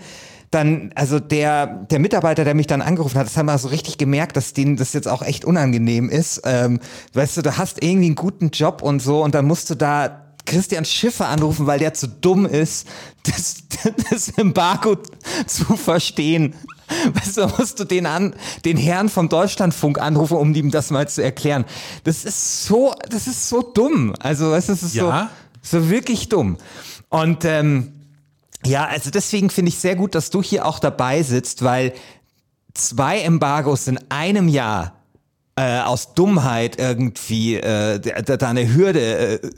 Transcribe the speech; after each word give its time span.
dann, 0.53 0.93
also 0.95 1.19
der, 1.19 1.67
der 1.67 1.99
Mitarbeiter, 1.99 2.45
der 2.45 2.55
mich 2.55 2.67
dann 2.67 2.83
angerufen 2.83 3.19
hat, 3.19 3.27
das 3.27 3.37
haben 3.37 3.47
wir 3.47 3.59
so 3.59 3.69
richtig 3.69 3.99
gemerkt, 3.99 4.37
dass 4.37 4.53
denen 4.53 4.77
das 4.77 4.93
jetzt 4.93 5.09
auch 5.09 5.23
echt 5.23 5.45
unangenehm 5.45 6.09
ist. 6.09 6.43
Ähm, 6.45 6.79
weißt 7.15 7.39
du, 7.39 7.43
du 7.43 7.57
hast 7.57 7.83
irgendwie 7.83 8.07
einen 8.07 8.15
guten 8.15 8.51
Job 8.51 8.83
und 8.83 9.01
so 9.01 9.23
und 9.25 9.35
dann 9.35 9.47
musst 9.47 9.71
du 9.71 9.75
da 9.75 10.19
Christian 10.45 10.85
Schiffer 10.85 11.29
anrufen, 11.29 11.67
weil 11.67 11.79
der 11.79 11.95
zu 11.95 12.07
dumm 12.09 12.47
ist, 12.47 12.87
das, 13.25 13.63
das 14.11 14.29
Embargo 14.31 14.97
zu 15.47 15.77
verstehen. 15.77 16.55
Weißt 17.15 17.39
du, 17.39 17.47
musst 17.59 17.81
du 17.81 17.85
den 17.85 18.05
an, 18.05 18.35
den 18.67 18.77
Herrn 18.77 19.09
vom 19.09 19.29
Deutschlandfunk 19.31 19.99
anrufen, 19.99 20.37
um 20.37 20.55
ihm 20.55 20.71
das 20.71 20.91
mal 20.91 21.09
zu 21.09 21.23
erklären. 21.23 21.65
Das 22.05 22.25
ist 22.25 22.65
so, 22.67 22.93
das 23.09 23.27
ist 23.27 23.49
so 23.49 23.63
dumm. 23.63 24.15
Also, 24.21 24.51
weißt 24.51 24.69
du, 24.69 24.73
das 24.73 24.83
ist 24.83 24.95
Ja. 24.95 25.31
so, 25.63 25.79
so 25.79 25.89
wirklich 25.91 26.29
dumm. 26.29 26.59
Und, 27.09 27.45
ähm, 27.47 27.93
Ja, 28.65 28.87
also 28.87 29.11
deswegen 29.11 29.51
finde 29.51 29.71
ich 29.71 29.79
sehr 29.79 29.97
gut, 29.97 30.15
dass 30.15 30.31
du 30.31 30.43
hier 30.43 30.67
auch 30.67 30.79
dabei 30.79 31.23
sitzt, 31.23 31.65
weil 31.65 31.93
zwei 32.75 33.21
Embargos 33.21 33.89
in 33.89 33.99
einem 34.09 34.49
Jahr 34.49 34.95
äh, 35.57 35.81
aus 35.81 36.15
Dummheit 36.15 36.79
irgendwie 36.79 37.57
äh, 37.57 37.99
da, 37.99 38.37
da 38.37 38.49
eine 38.49 38.73
Hürde 38.75 39.41
äh, 39.43 39.51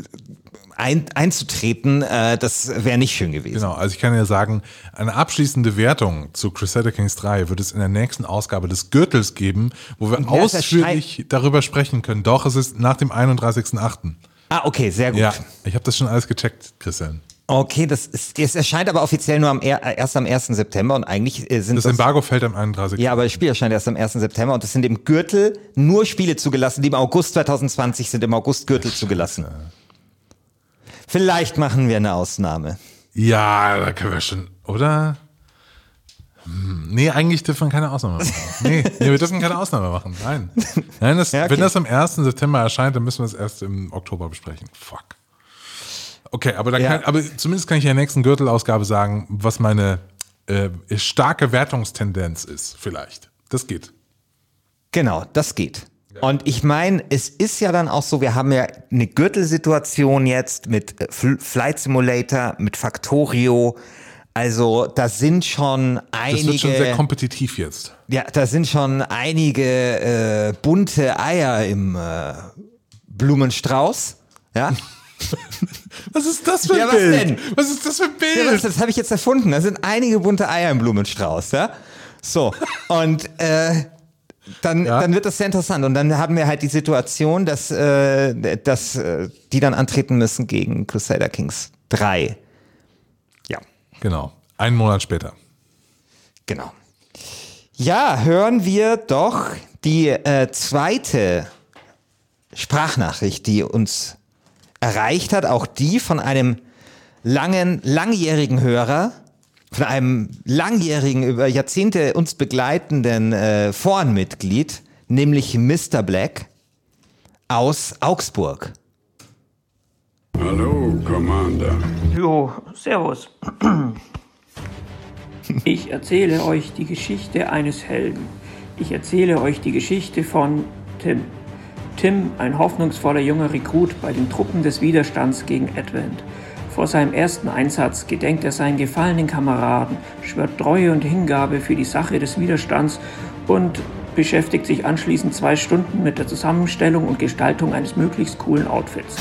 ein, 0.76 1.06
einzutreten, 1.14 2.02
äh, 2.02 2.36
das 2.36 2.84
wäre 2.84 2.98
nicht 2.98 3.14
schön 3.14 3.32
gewesen. 3.32 3.54
Genau, 3.54 3.74
also 3.74 3.94
ich 3.94 4.00
kann 4.00 4.14
ja 4.14 4.24
sagen, 4.24 4.62
eine 4.92 5.14
abschließende 5.14 5.76
Wertung 5.76 6.30
zu 6.32 6.50
Crusader 6.50 6.90
Kings 6.90 7.14
3 7.16 7.48
wird 7.48 7.60
es 7.60 7.72
in 7.72 7.78
der 7.78 7.88
nächsten 7.88 8.24
Ausgabe 8.24 8.68
des 8.68 8.90
Gürtels 8.90 9.34
geben, 9.34 9.70
wo 9.98 10.10
wir 10.10 10.28
ausführlich 10.28 11.26
darüber 11.28 11.62
sprechen 11.62 12.02
können. 12.02 12.22
Doch, 12.22 12.44
es 12.44 12.56
ist 12.56 12.78
nach 12.78 12.96
dem 12.96 13.12
31.8. 13.12 14.14
Ah, 14.48 14.62
okay, 14.64 14.90
sehr 14.90 15.12
gut. 15.12 15.20
Ja, 15.20 15.32
ich 15.64 15.74
habe 15.74 15.84
das 15.84 15.96
schon 15.96 16.08
alles 16.08 16.26
gecheckt, 16.26 16.74
Christian. 16.78 17.20
Okay, 17.46 17.86
das 17.86 18.06
ist, 18.06 18.38
es 18.38 18.54
erscheint 18.54 18.88
aber 18.88 19.02
offiziell 19.02 19.38
nur 19.38 19.50
am, 19.50 19.60
äh, 19.60 19.76
erst 19.96 20.16
am 20.16 20.24
1. 20.24 20.46
September 20.46 20.94
und 20.94 21.04
eigentlich 21.04 21.50
äh, 21.50 21.60
sind 21.60 21.76
Das 21.76 21.84
Embargo 21.84 22.22
fällt 22.22 22.42
am 22.42 22.54
31. 22.54 22.98
Ja, 22.98 23.12
aber 23.12 23.24
das 23.24 23.32
Spiel 23.32 23.48
erscheint 23.48 23.70
erst 23.72 23.86
am 23.86 23.96
1. 23.96 24.14
September 24.14 24.54
und 24.54 24.64
es 24.64 24.72
sind 24.72 24.84
im 24.86 25.04
Gürtel 25.04 25.58
nur 25.74 26.06
Spiele 26.06 26.36
zugelassen, 26.36 26.80
die 26.80 26.88
im 26.88 26.94
August 26.94 27.34
2020 27.34 28.08
sind, 28.08 28.24
im 28.24 28.32
August 28.32 28.66
Gürtel 28.66 28.90
zugelassen. 28.90 29.46
Vielleicht 31.06 31.58
machen 31.58 31.88
wir 31.88 31.98
eine 31.98 32.14
Ausnahme. 32.14 32.78
Ja, 33.12 33.78
da 33.78 33.92
können 33.92 34.12
wir 34.14 34.20
schon, 34.22 34.48
oder? 34.64 35.18
Hm, 36.44 36.88
Nee, 36.90 37.10
eigentlich 37.10 37.42
dürfen 37.42 37.66
wir 37.68 37.72
keine 37.72 37.90
Ausnahme 37.90 38.18
machen. 38.18 38.32
Nee, 38.60 38.84
nee, 39.00 39.10
wir 39.10 39.18
dürfen 39.18 39.40
keine 39.40 39.58
Ausnahme 39.58 39.90
machen. 39.90 40.16
Nein. 40.24 40.48
Nein 41.00 41.18
das, 41.18 41.32
Ja, 41.32 41.42
okay. 41.44 41.50
Wenn 41.52 41.60
das 41.60 41.76
am 41.76 41.84
1. 41.84 42.14
September 42.16 42.60
erscheint, 42.60 42.96
dann 42.96 43.02
müssen 43.02 43.18
wir 43.18 43.26
es 43.26 43.34
erst 43.34 43.62
im 43.62 43.92
Oktober 43.92 44.30
besprechen. 44.30 44.66
Fuck. 44.72 45.04
Okay, 46.34 46.52
aber, 46.54 46.72
dann 46.72 46.82
Ja. 46.82 46.98
kann, 46.98 47.04
aber 47.04 47.22
zumindest 47.36 47.68
kann 47.68 47.78
ich 47.78 47.84
in 47.84 47.88
der 47.88 47.94
nächsten 47.94 48.24
Gürtelausgabe 48.24 48.84
sagen, 48.84 49.26
was 49.30 49.60
meine 49.60 50.00
äh, 50.48 50.68
starke 50.96 51.52
Wertungstendenz 51.52 52.44
ist, 52.44 52.76
vielleicht. 52.76 53.30
Das 53.50 53.68
geht. 53.68 53.92
Genau, 54.90 55.24
das 55.32 55.54
geht. 55.54 55.86
Und 56.20 56.42
ich 56.46 56.64
meine, 56.64 57.04
es 57.08 57.28
ist 57.28 57.60
ja 57.60 57.70
dann 57.70 57.86
auch 57.88 58.02
so, 58.02 58.20
wir 58.20 58.34
haben 58.34 58.50
ja 58.50 58.66
eine 58.90 59.06
Gürtelsituation 59.06 60.26
jetzt 60.26 60.68
mit 60.68 61.00
äh, 61.00 61.04
Fl- 61.10 61.40
Flight 61.40 61.78
Simulator, 61.78 62.56
mit 62.58 62.76
Factorio. 62.76 63.76
Also 64.32 64.86
da 64.88 65.08
sind 65.08 65.44
schon 65.44 66.00
Das 66.10 66.32
wird 66.44 66.60
schon 66.60 66.70
sehr 66.72 66.80
einige, 66.80 66.96
kompetitiv 66.96 67.58
jetzt. 67.58 67.94
ja, 68.08 68.24
da 68.32 68.46
sind 68.48 68.66
schon 68.66 69.02
einige 69.02 69.62
äh, 70.00 70.52
bunte 70.62 71.18
Eier 71.20 71.64
im 71.64 71.94
äh, 71.94 72.32
Blumenstrauß. 73.06 74.16
Ja, 74.56 74.72
Was 76.12 76.26
ist 76.26 76.46
das 76.46 76.66
für 76.66 76.74
ein 76.74 76.78
Ja, 76.80 76.86
was 76.88 76.94
Bild? 76.96 77.14
denn? 77.14 77.38
Was 77.56 77.70
ist 77.70 77.84
das 77.86 77.96
für 77.98 78.04
ein 78.04 78.10
Ja, 78.20 78.44
Bild? 78.44 78.54
was, 78.54 78.62
das 78.62 78.78
habe 78.78 78.90
ich 78.90 78.96
jetzt 78.96 79.10
erfunden. 79.10 79.50
Da 79.52 79.60
sind 79.60 79.78
einige 79.82 80.20
bunte 80.20 80.48
Eier 80.48 80.70
im 80.70 80.78
Blumenstrauß, 80.78 81.52
ja. 81.52 81.70
So, 82.22 82.52
und 82.88 83.28
äh, 83.40 83.84
dann, 84.62 84.84
Ja. 84.86 85.00
dann 85.00 85.14
wird 85.14 85.24
das 85.26 85.36
sehr 85.38 85.46
interessant. 85.46 85.84
Und 85.84 85.94
dann 85.94 86.16
haben 86.16 86.36
wir 86.36 86.46
halt 86.46 86.62
die 86.62 86.68
Situation, 86.68 87.46
dass, 87.46 87.70
äh, 87.70 88.56
dass 88.58 88.96
äh, 88.96 89.28
die 89.52 89.60
dann 89.60 89.74
antreten 89.74 90.16
müssen 90.16 90.46
gegen 90.46 90.86
Crusader 90.86 91.28
Kings 91.28 91.70
3. 91.90 92.36
Ja, 93.48 93.58
genau. 94.00 94.32
Einen 94.56 94.76
Monat 94.76 95.02
später. 95.02 95.32
genau. 96.46 96.72
Ja, 97.76 98.20
hören 98.22 98.64
wir 98.64 98.96
doch 98.98 99.46
die 99.82 100.08
äh, 100.08 100.48
zweite 100.52 101.46
Sprachnachricht, 102.52 103.46
die 103.46 103.62
uns 103.64 104.16
erreicht 104.84 105.32
hat, 105.32 105.46
auch 105.46 105.66
die 105.66 105.98
von 105.98 106.20
einem 106.20 106.56
langen, 107.22 107.80
langjährigen 107.84 108.60
Hörer, 108.60 109.12
von 109.72 109.86
einem 109.86 110.28
langjährigen, 110.44 111.22
über 111.22 111.46
Jahrzehnte 111.46 112.12
uns 112.12 112.34
begleitenden 112.34 113.32
äh, 113.32 113.72
Forenmitglied, 113.72 114.82
nämlich 115.08 115.56
Mr. 115.56 116.02
Black 116.02 116.48
aus 117.48 117.94
Augsburg. 118.00 118.74
Hallo, 120.38 121.00
Commander. 121.02 121.76
Jo, 122.14 122.52
servus. 122.74 123.30
Ich 125.64 125.90
erzähle 125.90 126.44
euch 126.44 126.72
die 126.72 126.84
Geschichte 126.84 127.50
eines 127.50 127.84
Helden. 127.84 128.26
Ich 128.78 128.92
erzähle 128.92 129.40
euch 129.40 129.60
die 129.60 129.72
Geschichte 129.72 130.24
von 130.24 130.64
Tim. 130.98 131.22
Tim, 131.96 132.32
ein 132.38 132.58
hoffnungsvoller 132.58 133.20
junger 133.20 133.52
Rekrut 133.52 134.00
bei 134.02 134.12
den 134.12 134.28
Truppen 134.28 134.62
des 134.62 134.80
Widerstands 134.80 135.46
gegen 135.46 135.68
Advent. 135.76 136.22
Vor 136.70 136.86
seinem 136.86 137.14
ersten 137.14 137.48
Einsatz 137.48 138.06
gedenkt 138.06 138.44
er 138.44 138.52
seinen 138.52 138.76
gefallenen 138.76 139.26
Kameraden, 139.26 139.96
schwört 140.22 140.58
Treue 140.58 140.90
und 140.90 141.04
Hingabe 141.04 141.60
für 141.60 141.76
die 141.76 141.84
Sache 141.84 142.18
des 142.18 142.38
Widerstands 142.38 142.98
und 143.46 143.80
beschäftigt 144.16 144.66
sich 144.66 144.84
anschließend 144.84 145.34
zwei 145.34 145.54
Stunden 145.56 146.02
mit 146.02 146.18
der 146.18 146.26
Zusammenstellung 146.26 147.06
und 147.06 147.18
Gestaltung 147.18 147.72
eines 147.72 147.96
möglichst 147.96 148.38
coolen 148.38 148.66
Outfits. 148.66 149.16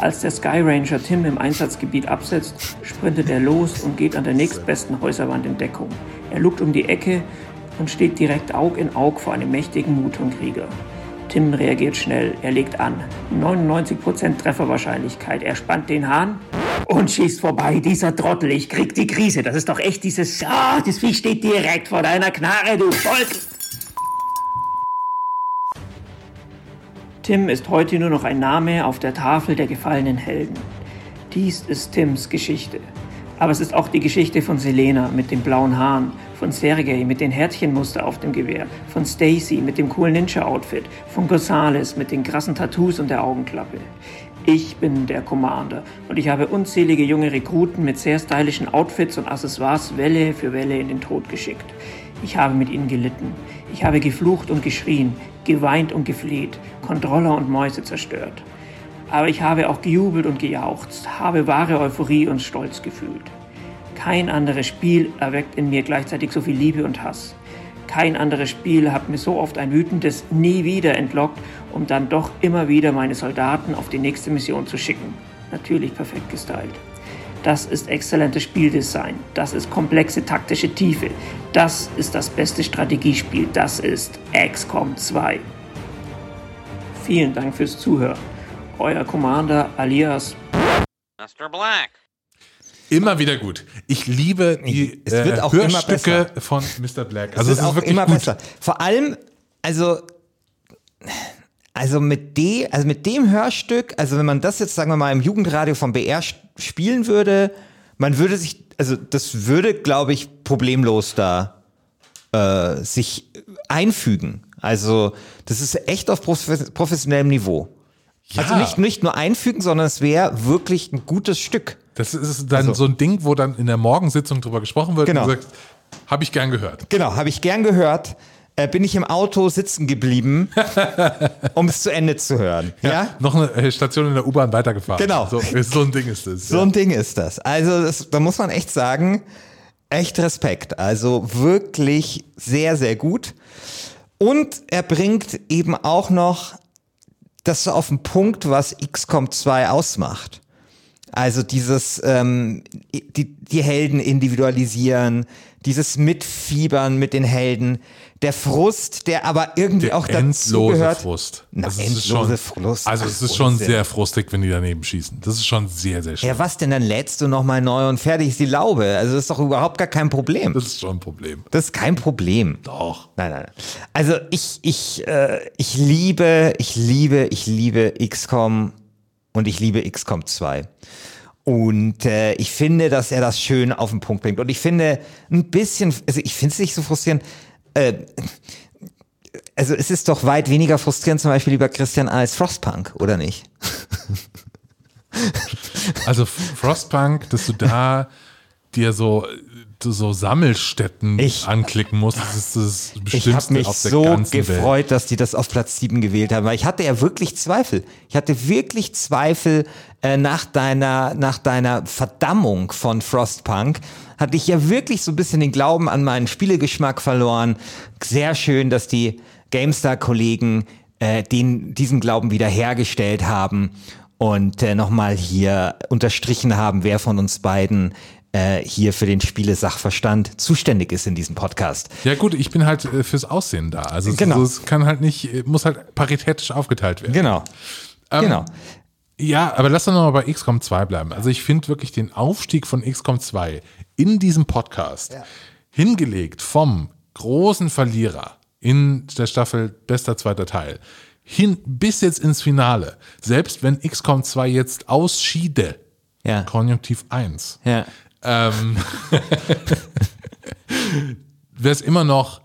Als 0.00 0.20
der 0.20 0.30
Sky 0.30 0.60
Ranger 0.60 1.02
Tim 1.02 1.24
im 1.24 1.38
Einsatzgebiet 1.38 2.08
absetzt, 2.08 2.76
sprintet 2.82 3.28
er 3.28 3.40
los 3.40 3.82
und 3.82 3.96
geht 3.96 4.16
an 4.16 4.24
der 4.24 4.34
nächstbesten 4.34 5.00
Häuserwand 5.00 5.44
in 5.44 5.58
Deckung. 5.58 5.88
Er 6.30 6.40
lugt 6.40 6.60
um 6.60 6.72
die 6.72 6.88
Ecke 6.88 7.22
und 7.78 7.90
steht 7.90 8.18
direkt 8.18 8.54
Aug 8.54 8.78
in 8.78 8.94
Aug 8.96 9.20
vor 9.20 9.34
einem 9.34 9.50
mächtigen 9.50 10.00
Mutonkrieger. 10.02 10.68
Tim 11.28 11.52
reagiert 11.52 11.96
schnell, 11.96 12.34
er 12.42 12.52
legt 12.52 12.80
an. 12.80 13.04
99% 13.40 14.38
Trefferwahrscheinlichkeit. 14.38 15.42
Er 15.42 15.54
spannt 15.54 15.90
den 15.90 16.08
Hahn 16.08 16.40
und 16.86 17.10
schießt 17.10 17.40
vorbei. 17.40 17.80
Dieser 17.80 18.16
Trottel, 18.16 18.50
ich 18.50 18.68
krieg 18.68 18.94
die 18.94 19.06
Krise. 19.06 19.42
Das 19.42 19.54
ist 19.54 19.68
doch 19.68 19.78
echt 19.78 20.04
dieses. 20.04 20.42
Ah, 20.44 20.80
das 20.84 20.98
Vieh 20.98 21.12
steht 21.12 21.44
direkt 21.44 21.88
vor 21.88 22.02
deiner 22.02 22.30
Knarre, 22.30 22.78
du 22.78 22.90
Volk! 22.90 23.28
Tim 27.22 27.50
ist 27.50 27.68
heute 27.68 27.98
nur 27.98 28.08
noch 28.08 28.24
ein 28.24 28.38
Name 28.38 28.86
auf 28.86 28.98
der 28.98 29.12
Tafel 29.12 29.54
der 29.54 29.66
gefallenen 29.66 30.16
Helden. 30.16 30.54
Dies 31.34 31.62
ist 31.68 31.92
Tims 31.92 32.30
Geschichte. 32.30 32.80
Aber 33.38 33.52
es 33.52 33.60
ist 33.60 33.74
auch 33.74 33.88
die 33.88 34.00
Geschichte 34.00 34.40
von 34.40 34.58
Selena 34.58 35.10
mit 35.14 35.30
den 35.30 35.42
blauen 35.42 35.76
Haaren, 35.76 36.12
von 36.38 36.52
Sergei 36.52 37.04
mit 37.04 37.20
den 37.20 37.32
Herzchenmuster 37.32 38.06
auf 38.06 38.20
dem 38.20 38.32
Gewehr, 38.32 38.66
von 38.88 39.04
Stacy 39.04 39.56
mit 39.56 39.76
dem 39.76 39.88
coolen 39.88 40.12
Ninja-Outfit, 40.12 40.84
von 41.08 41.26
Gonzales 41.26 41.96
mit 41.96 42.12
den 42.12 42.22
krassen 42.22 42.54
Tattoos 42.54 43.00
und 43.00 43.10
der 43.10 43.24
Augenklappe. 43.24 43.78
Ich 44.46 44.76
bin 44.76 45.06
der 45.06 45.22
Commander 45.22 45.82
und 46.08 46.16
ich 46.16 46.28
habe 46.28 46.46
unzählige 46.46 47.02
junge 47.02 47.32
Rekruten 47.32 47.84
mit 47.84 47.98
sehr 47.98 48.20
stylischen 48.20 48.72
Outfits 48.72 49.18
und 49.18 49.26
Accessoires 49.26 49.96
Welle 49.96 50.32
für 50.32 50.52
Welle 50.52 50.78
in 50.78 50.88
den 50.88 51.00
Tod 51.00 51.28
geschickt. 51.28 51.66
Ich 52.22 52.36
habe 52.36 52.54
mit 52.54 52.70
ihnen 52.70 52.86
gelitten. 52.86 53.32
Ich 53.72 53.84
habe 53.84 53.98
geflucht 53.98 54.50
und 54.50 54.62
geschrien, 54.62 55.14
geweint 55.44 55.92
und 55.92 56.04
gefleht, 56.04 56.58
Controller 56.82 57.36
und 57.36 57.50
Mäuse 57.50 57.82
zerstört. 57.82 58.44
Aber 59.10 59.28
ich 59.28 59.42
habe 59.42 59.68
auch 59.68 59.82
gejubelt 59.82 60.26
und 60.26 60.38
gejauchzt, 60.38 61.18
habe 61.18 61.48
wahre 61.48 61.80
Euphorie 61.80 62.28
und 62.28 62.40
Stolz 62.40 62.80
gefühlt. 62.80 63.24
Kein 63.98 64.28
anderes 64.28 64.68
Spiel 64.68 65.12
erweckt 65.18 65.56
in 65.56 65.70
mir 65.70 65.82
gleichzeitig 65.82 66.30
so 66.30 66.40
viel 66.40 66.54
Liebe 66.54 66.84
und 66.84 67.02
Hass. 67.02 67.34
Kein 67.88 68.16
anderes 68.16 68.48
Spiel 68.48 68.92
hat 68.92 69.08
mir 69.08 69.18
so 69.18 69.40
oft 69.40 69.58
ein 69.58 69.72
wütendes 69.72 70.24
Nie 70.30 70.62
wieder 70.62 70.96
entlockt, 70.96 71.40
um 71.72 71.84
dann 71.86 72.08
doch 72.08 72.30
immer 72.40 72.68
wieder 72.68 72.92
meine 72.92 73.16
Soldaten 73.16 73.74
auf 73.74 73.88
die 73.88 73.98
nächste 73.98 74.30
Mission 74.30 74.68
zu 74.68 74.78
schicken. 74.78 75.14
Natürlich 75.50 75.92
perfekt 75.94 76.30
gestylt. 76.30 76.70
Das 77.42 77.66
ist 77.66 77.88
exzellentes 77.88 78.44
Spieldesign. 78.44 79.16
Das 79.34 79.52
ist 79.52 79.68
komplexe 79.68 80.24
taktische 80.24 80.72
Tiefe. 80.72 81.10
Das 81.52 81.90
ist 81.96 82.14
das 82.14 82.30
beste 82.30 82.62
Strategiespiel. 82.62 83.48
Das 83.52 83.80
ist 83.80 84.20
XCOM 84.32 84.96
2. 84.96 85.40
Vielen 87.04 87.34
Dank 87.34 87.52
fürs 87.52 87.76
Zuhören. 87.76 88.18
Euer 88.78 89.04
Commander 89.04 89.70
alias 89.76 90.36
Mr. 91.18 91.48
Black. 91.48 92.07
Immer 92.90 93.18
wieder 93.18 93.36
gut. 93.36 93.64
Ich 93.86 94.06
liebe 94.06 94.58
die 94.66 95.02
Es 95.04 95.12
wird 95.12 95.38
äh, 95.38 95.40
auch 95.40 95.52
immer 95.52 95.64
Hörstücke 95.64 96.30
besser. 96.34 96.40
von 96.40 96.64
Mr. 96.80 97.04
Black. 97.04 97.30
Es 97.32 97.38
Also 97.38 97.48
wird 97.50 97.58
es 97.58 97.62
ist 97.64 97.68
auch 97.70 97.74
wirklich 97.74 97.90
immer 97.92 98.06
gut. 98.06 98.14
besser. 98.14 98.38
Vor 98.60 98.80
allem, 98.80 99.16
also, 99.62 99.98
also 101.74 102.00
mit 102.00 102.36
de, 102.36 102.68
also 102.70 102.86
mit 102.86 103.06
dem 103.06 103.30
Hörstück, 103.30 103.94
also 103.98 104.16
wenn 104.18 104.26
man 104.26 104.40
das 104.40 104.58
jetzt, 104.58 104.74
sagen 104.74 104.90
wir 104.90 104.96
mal, 104.96 105.12
im 105.12 105.20
Jugendradio 105.20 105.74
vom 105.74 105.92
BR 105.92 106.22
spielen 106.58 107.06
würde, 107.06 107.52
man 107.98 108.18
würde 108.18 108.36
sich, 108.36 108.64
also 108.78 108.96
das 108.96 109.46
würde, 109.46 109.74
glaube 109.74 110.12
ich, 110.12 110.42
problemlos 110.44 111.14
da 111.14 111.62
äh, 112.32 112.76
sich 112.82 113.30
einfügen. 113.68 114.42
Also 114.60 115.12
das 115.44 115.60
ist 115.60 115.88
echt 115.88 116.10
auf 116.10 116.20
prof- 116.22 116.74
professionellem 116.74 117.28
Niveau. 117.28 117.68
Ja. 118.30 118.42
Also 118.42 118.56
nicht, 118.56 118.78
nicht 118.78 119.02
nur 119.02 119.16
einfügen, 119.16 119.60
sondern 119.60 119.86
es 119.86 120.00
wäre 120.00 120.44
wirklich 120.44 120.92
ein 120.92 121.06
gutes 121.06 121.38
Stück. 121.38 121.76
Das 121.98 122.14
ist 122.14 122.46
dann 122.50 122.74
so 122.74 122.84
ein 122.84 122.96
Ding, 122.96 123.18
wo 123.24 123.34
dann 123.34 123.56
in 123.56 123.66
der 123.66 123.76
Morgensitzung 123.76 124.40
drüber 124.40 124.60
gesprochen 124.60 124.96
wird 124.96 125.06
Genau. 125.06 125.22
und 125.22 125.28
du 125.28 125.32
sagst, 125.34 125.48
habe 126.06 126.22
ich 126.24 126.32
gern 126.32 126.50
gehört. 126.50 126.88
Genau, 126.90 127.14
habe 127.16 127.28
ich 127.28 127.40
gern 127.40 127.62
gehört. 127.62 128.16
äh, 128.56 128.66
bin 128.68 128.82
ich 128.82 128.94
im 128.96 129.04
Auto 129.04 129.48
sitzen 129.50 129.86
geblieben, 129.86 130.50
um 131.54 131.68
es 131.68 131.82
zu 131.82 131.90
Ende 131.92 132.16
zu 132.16 132.38
hören. 132.38 132.72
Ja? 132.82 133.14
Noch 133.20 133.34
eine 133.34 133.50
äh, 133.52 133.70
Station 133.70 134.06
in 134.08 134.14
der 134.14 134.26
U-Bahn 134.26 134.52
weitergefahren. 134.52 135.00
Genau. 135.00 135.26
So, 135.30 135.40
so 135.62 135.82
ein 135.82 135.92
Ding 135.92 136.08
ist 136.08 136.26
es. 136.26 136.48
So 136.48 136.56
ja. 136.56 136.62
ein 136.62 136.72
Ding 136.72 136.90
ist 136.90 137.18
das. 137.18 137.38
Also 137.38 137.82
das, 137.82 138.10
da 138.10 138.18
muss 138.20 138.38
man 138.38 138.50
echt 138.50 138.70
sagen, 138.70 139.22
echt 139.90 140.18
Respekt. 140.18 140.78
Also 140.78 141.28
wirklich 141.34 142.24
sehr, 142.36 142.76
sehr 142.76 142.96
gut. 142.96 143.34
Und 144.18 144.62
er 144.68 144.82
bringt 144.82 145.40
eben 145.48 145.76
auch 145.76 146.10
noch 146.10 146.54
das 147.44 147.64
so 147.64 147.70
auf 147.70 147.88
den 147.88 148.02
Punkt, 148.02 148.50
was 148.50 148.76
XCOM 148.92 149.30
2 149.30 149.68
ausmacht. 149.70 150.40
Also 151.12 151.42
dieses, 151.42 152.00
ähm, 152.04 152.64
die, 152.92 153.34
die 153.36 153.62
Helden 153.62 154.00
individualisieren, 154.00 155.26
dieses 155.64 155.96
Mitfiebern 155.96 156.98
mit 156.98 157.12
den 157.12 157.24
Helden, 157.24 157.78
der 158.22 158.32
Frust, 158.32 159.06
der 159.06 159.24
aber 159.24 159.52
irgendwie 159.56 159.86
Der 159.86 159.96
auch 159.98 160.08
dazu 160.08 160.68
gehört. 160.68 160.98
Frust. 160.98 161.44
Na, 161.52 161.68
Also 161.68 161.82
es 161.82 161.88
ist 161.88 162.10
endlose 162.10 162.36
schon, 162.36 162.62
Frust. 162.62 162.86
Also 162.88 163.04
es 163.04 163.22
ist 163.22 163.36
schon 163.36 163.46
Unsinn. 163.52 163.66
sehr 163.68 163.84
frustig, 163.84 164.32
wenn 164.32 164.42
die 164.42 164.48
daneben 164.48 164.82
schießen. 164.82 165.18
Das 165.20 165.34
ist 165.34 165.46
schon 165.46 165.68
sehr, 165.68 166.02
sehr 166.02 166.16
schön. 166.16 166.28
Ja, 166.28 166.38
was 166.38 166.56
denn? 166.56 166.70
Dann 166.70 166.82
lädst 166.82 167.20
du 167.20 167.28
nochmal 167.28 167.60
neu 167.60 167.88
und 167.88 167.98
fertig 167.98 168.28
ist 168.28 168.40
die 168.40 168.46
Laube. 168.46 168.96
Also 168.96 169.14
das 169.14 169.24
ist 169.24 169.30
doch 169.30 169.38
überhaupt 169.38 169.78
gar 169.78 169.86
kein 169.86 170.10
Problem. 170.10 170.52
Das 170.52 170.64
ist 170.66 170.80
schon 170.80 170.96
ein 170.96 171.00
Problem. 171.00 171.44
Das 171.50 171.66
ist 171.66 171.72
kein 171.72 171.94
Problem. 171.94 172.58
Doch. 172.64 173.08
Nein, 173.16 173.30
nein. 173.30 173.42
nein. 173.46 173.52
Also 173.92 174.14
ich, 174.30 174.58
ich, 174.62 175.06
äh, 175.06 175.38
ich 175.56 175.76
liebe, 175.76 176.54
ich 176.58 176.74
liebe, 176.74 177.28
ich 177.30 177.46
liebe 177.46 177.94
XCOM 178.04 178.72
und 179.38 179.48
ich 179.48 179.60
liebe 179.60 179.88
XCOM 179.88 180.26
2. 180.26 180.64
Und 181.44 182.04
äh, 182.04 182.34
ich 182.34 182.50
finde, 182.50 182.90
dass 182.90 183.10
er 183.10 183.22
das 183.22 183.40
schön 183.40 183.72
auf 183.72 183.90
den 183.90 184.00
Punkt 184.00 184.22
bringt. 184.22 184.38
Und 184.38 184.50
ich 184.50 184.58
finde 184.58 185.00
ein 185.30 185.50
bisschen, 185.50 185.94
also 186.06 186.20
ich 186.22 186.34
finde 186.34 186.52
es 186.52 186.58
nicht 186.58 186.74
so 186.74 186.82
frustrierend. 186.82 187.22
Äh, 187.72 187.94
also 189.56 189.74
es 189.74 189.90
ist 189.90 190.08
doch 190.08 190.24
weit 190.24 190.50
weniger 190.50 190.76
frustrierend 190.78 191.20
zum 191.20 191.30
Beispiel, 191.30 191.52
lieber 191.52 191.68
Christian, 191.68 192.08
als 192.08 192.34
Frostpunk, 192.34 192.92
oder 192.96 193.16
nicht? 193.16 193.44
Also 196.06 196.26
Frostpunk, 196.26 197.30
dass 197.30 197.46
du 197.46 197.54
da 197.54 198.08
dir 198.74 198.92
so, 198.92 199.26
so 199.82 200.12
Sammelstätten 200.12 201.18
Ich- 201.18 201.46
anklicken 201.46 201.98
musst, 201.98 202.18
das 202.18 202.36
ist 202.36 202.56
das 202.56 202.90
Ich 202.94 202.94
habe 202.96 203.04
Bestimmste 203.10 203.52
mich 203.52 203.66
so 203.68 204.16
gefreut, 204.30 204.90
dass 204.90 205.06
die 205.06 205.16
das 205.16 205.34
auf 205.34 205.48
Platz 205.48 205.78
7 205.78 206.00
gewählt 206.00 206.32
haben, 206.32 206.44
weil 206.44 206.56
ich 206.56 206.64
hatte 206.64 206.82
ja 206.82 207.00
wirklich 207.00 207.36
Zweifel. 207.36 207.84
Ich 208.08 208.16
hatte 208.16 208.48
wirklich 208.48 208.94
Zweifel 208.94 209.64
äh, 210.02 210.16
nach 210.16 210.44
deiner 210.44 211.14
nach 211.14 211.38
deiner 211.38 211.86
Verdammung 211.86 212.72
von 212.72 213.02
Frostpunk. 213.02 213.80
Hatte 214.18 214.36
ich 214.36 214.48
ja 214.48 214.68
wirklich 214.68 215.02
so 215.02 215.12
ein 215.12 215.16
bisschen 215.16 215.40
den 215.40 215.52
Glauben 215.52 215.88
an 215.88 216.02
meinen 216.02 216.26
Spielegeschmack 216.26 217.00
verloren. 217.00 217.56
Sehr 218.02 218.34
schön, 218.34 218.70
dass 218.70 218.88
die 218.88 219.20
GameStar-Kollegen 219.50 220.64
äh, 220.98 221.22
den, 221.22 221.74
diesen 221.74 222.00
Glauben 222.00 222.30
wiederhergestellt 222.32 223.24
haben 223.24 223.70
und 224.18 224.62
äh, 224.64 224.74
nochmal 224.74 225.16
hier 225.16 225.76
unterstrichen 225.88 226.56
haben, 226.56 226.82
wer 226.82 226.98
von 226.98 227.18
uns 227.20 227.38
beiden 227.38 227.94
äh, 228.32 228.62
hier 228.62 228.92
für 228.92 229.06
den 229.06 229.20
Spielesachverstand 229.20 230.40
zuständig 230.40 230.92
ist 230.92 231.06
in 231.06 231.14
diesem 231.14 231.34
Podcast. 231.34 231.88
Ja 232.04 232.14
gut, 232.14 232.34
ich 232.34 232.50
bin 232.50 232.66
halt 232.66 232.84
äh, 232.84 233.02
fürs 233.02 233.24
Aussehen 233.24 233.70
da. 233.70 233.82
Also 233.82 234.10
es, 234.10 234.16
Genau. 234.16 234.42
es 234.42 234.64
kann 234.64 234.84
halt 234.84 235.00
nicht, 235.00 235.32
äh, 235.32 235.42
muss 235.46 235.64
halt 235.64 235.94
paritätisch 235.94 236.50
aufgeteilt 236.50 237.02
werden. 237.02 237.12
Genau. 237.14 237.42
Ähm, 238.10 238.22
genau. 238.22 238.44
Ja, 239.20 239.52
aber 239.56 239.68
lass 239.68 239.84
doch 239.86 239.92
nochmal 239.92 240.22
bei 240.24 240.32
XCOM 240.32 240.60
2 240.60 240.84
bleiben. 240.84 241.12
Also 241.12 241.28
ich 241.28 241.42
finde 241.42 241.66
wirklich 241.68 241.90
den 241.90 242.12
Aufstieg 242.12 242.66
von 242.66 242.82
XCOM 242.82 243.18
2 243.18 243.62
in 243.96 244.18
diesem 244.20 244.44
Podcast 244.46 245.16
hingelegt 245.70 246.40
vom 246.42 246.90
großen 247.14 247.68
Verlierer 247.70 248.36
in 248.60 249.06
der 249.16 249.26
Staffel 249.26 249.68
bester 249.68 250.16
zweiter 250.16 250.46
Teil 250.46 250.78
hin 251.22 251.58
bis 251.66 252.00
jetzt 252.00 252.20
ins 252.20 252.40
Finale. 252.42 252.96
Selbst 253.20 253.62
wenn 253.62 253.80
XCOM 253.80 254.22
2 254.22 254.48
jetzt 254.48 254.88
ausschiede, 254.88 255.78
Ja. 256.24 256.42
Konjunktiv 256.42 257.04
1, 257.10 257.60
Ja. 257.64 257.86
Ähm, 258.28 258.76
wäre 261.56 261.72
es 261.72 261.80
immer 261.80 262.04
noch 262.04 262.42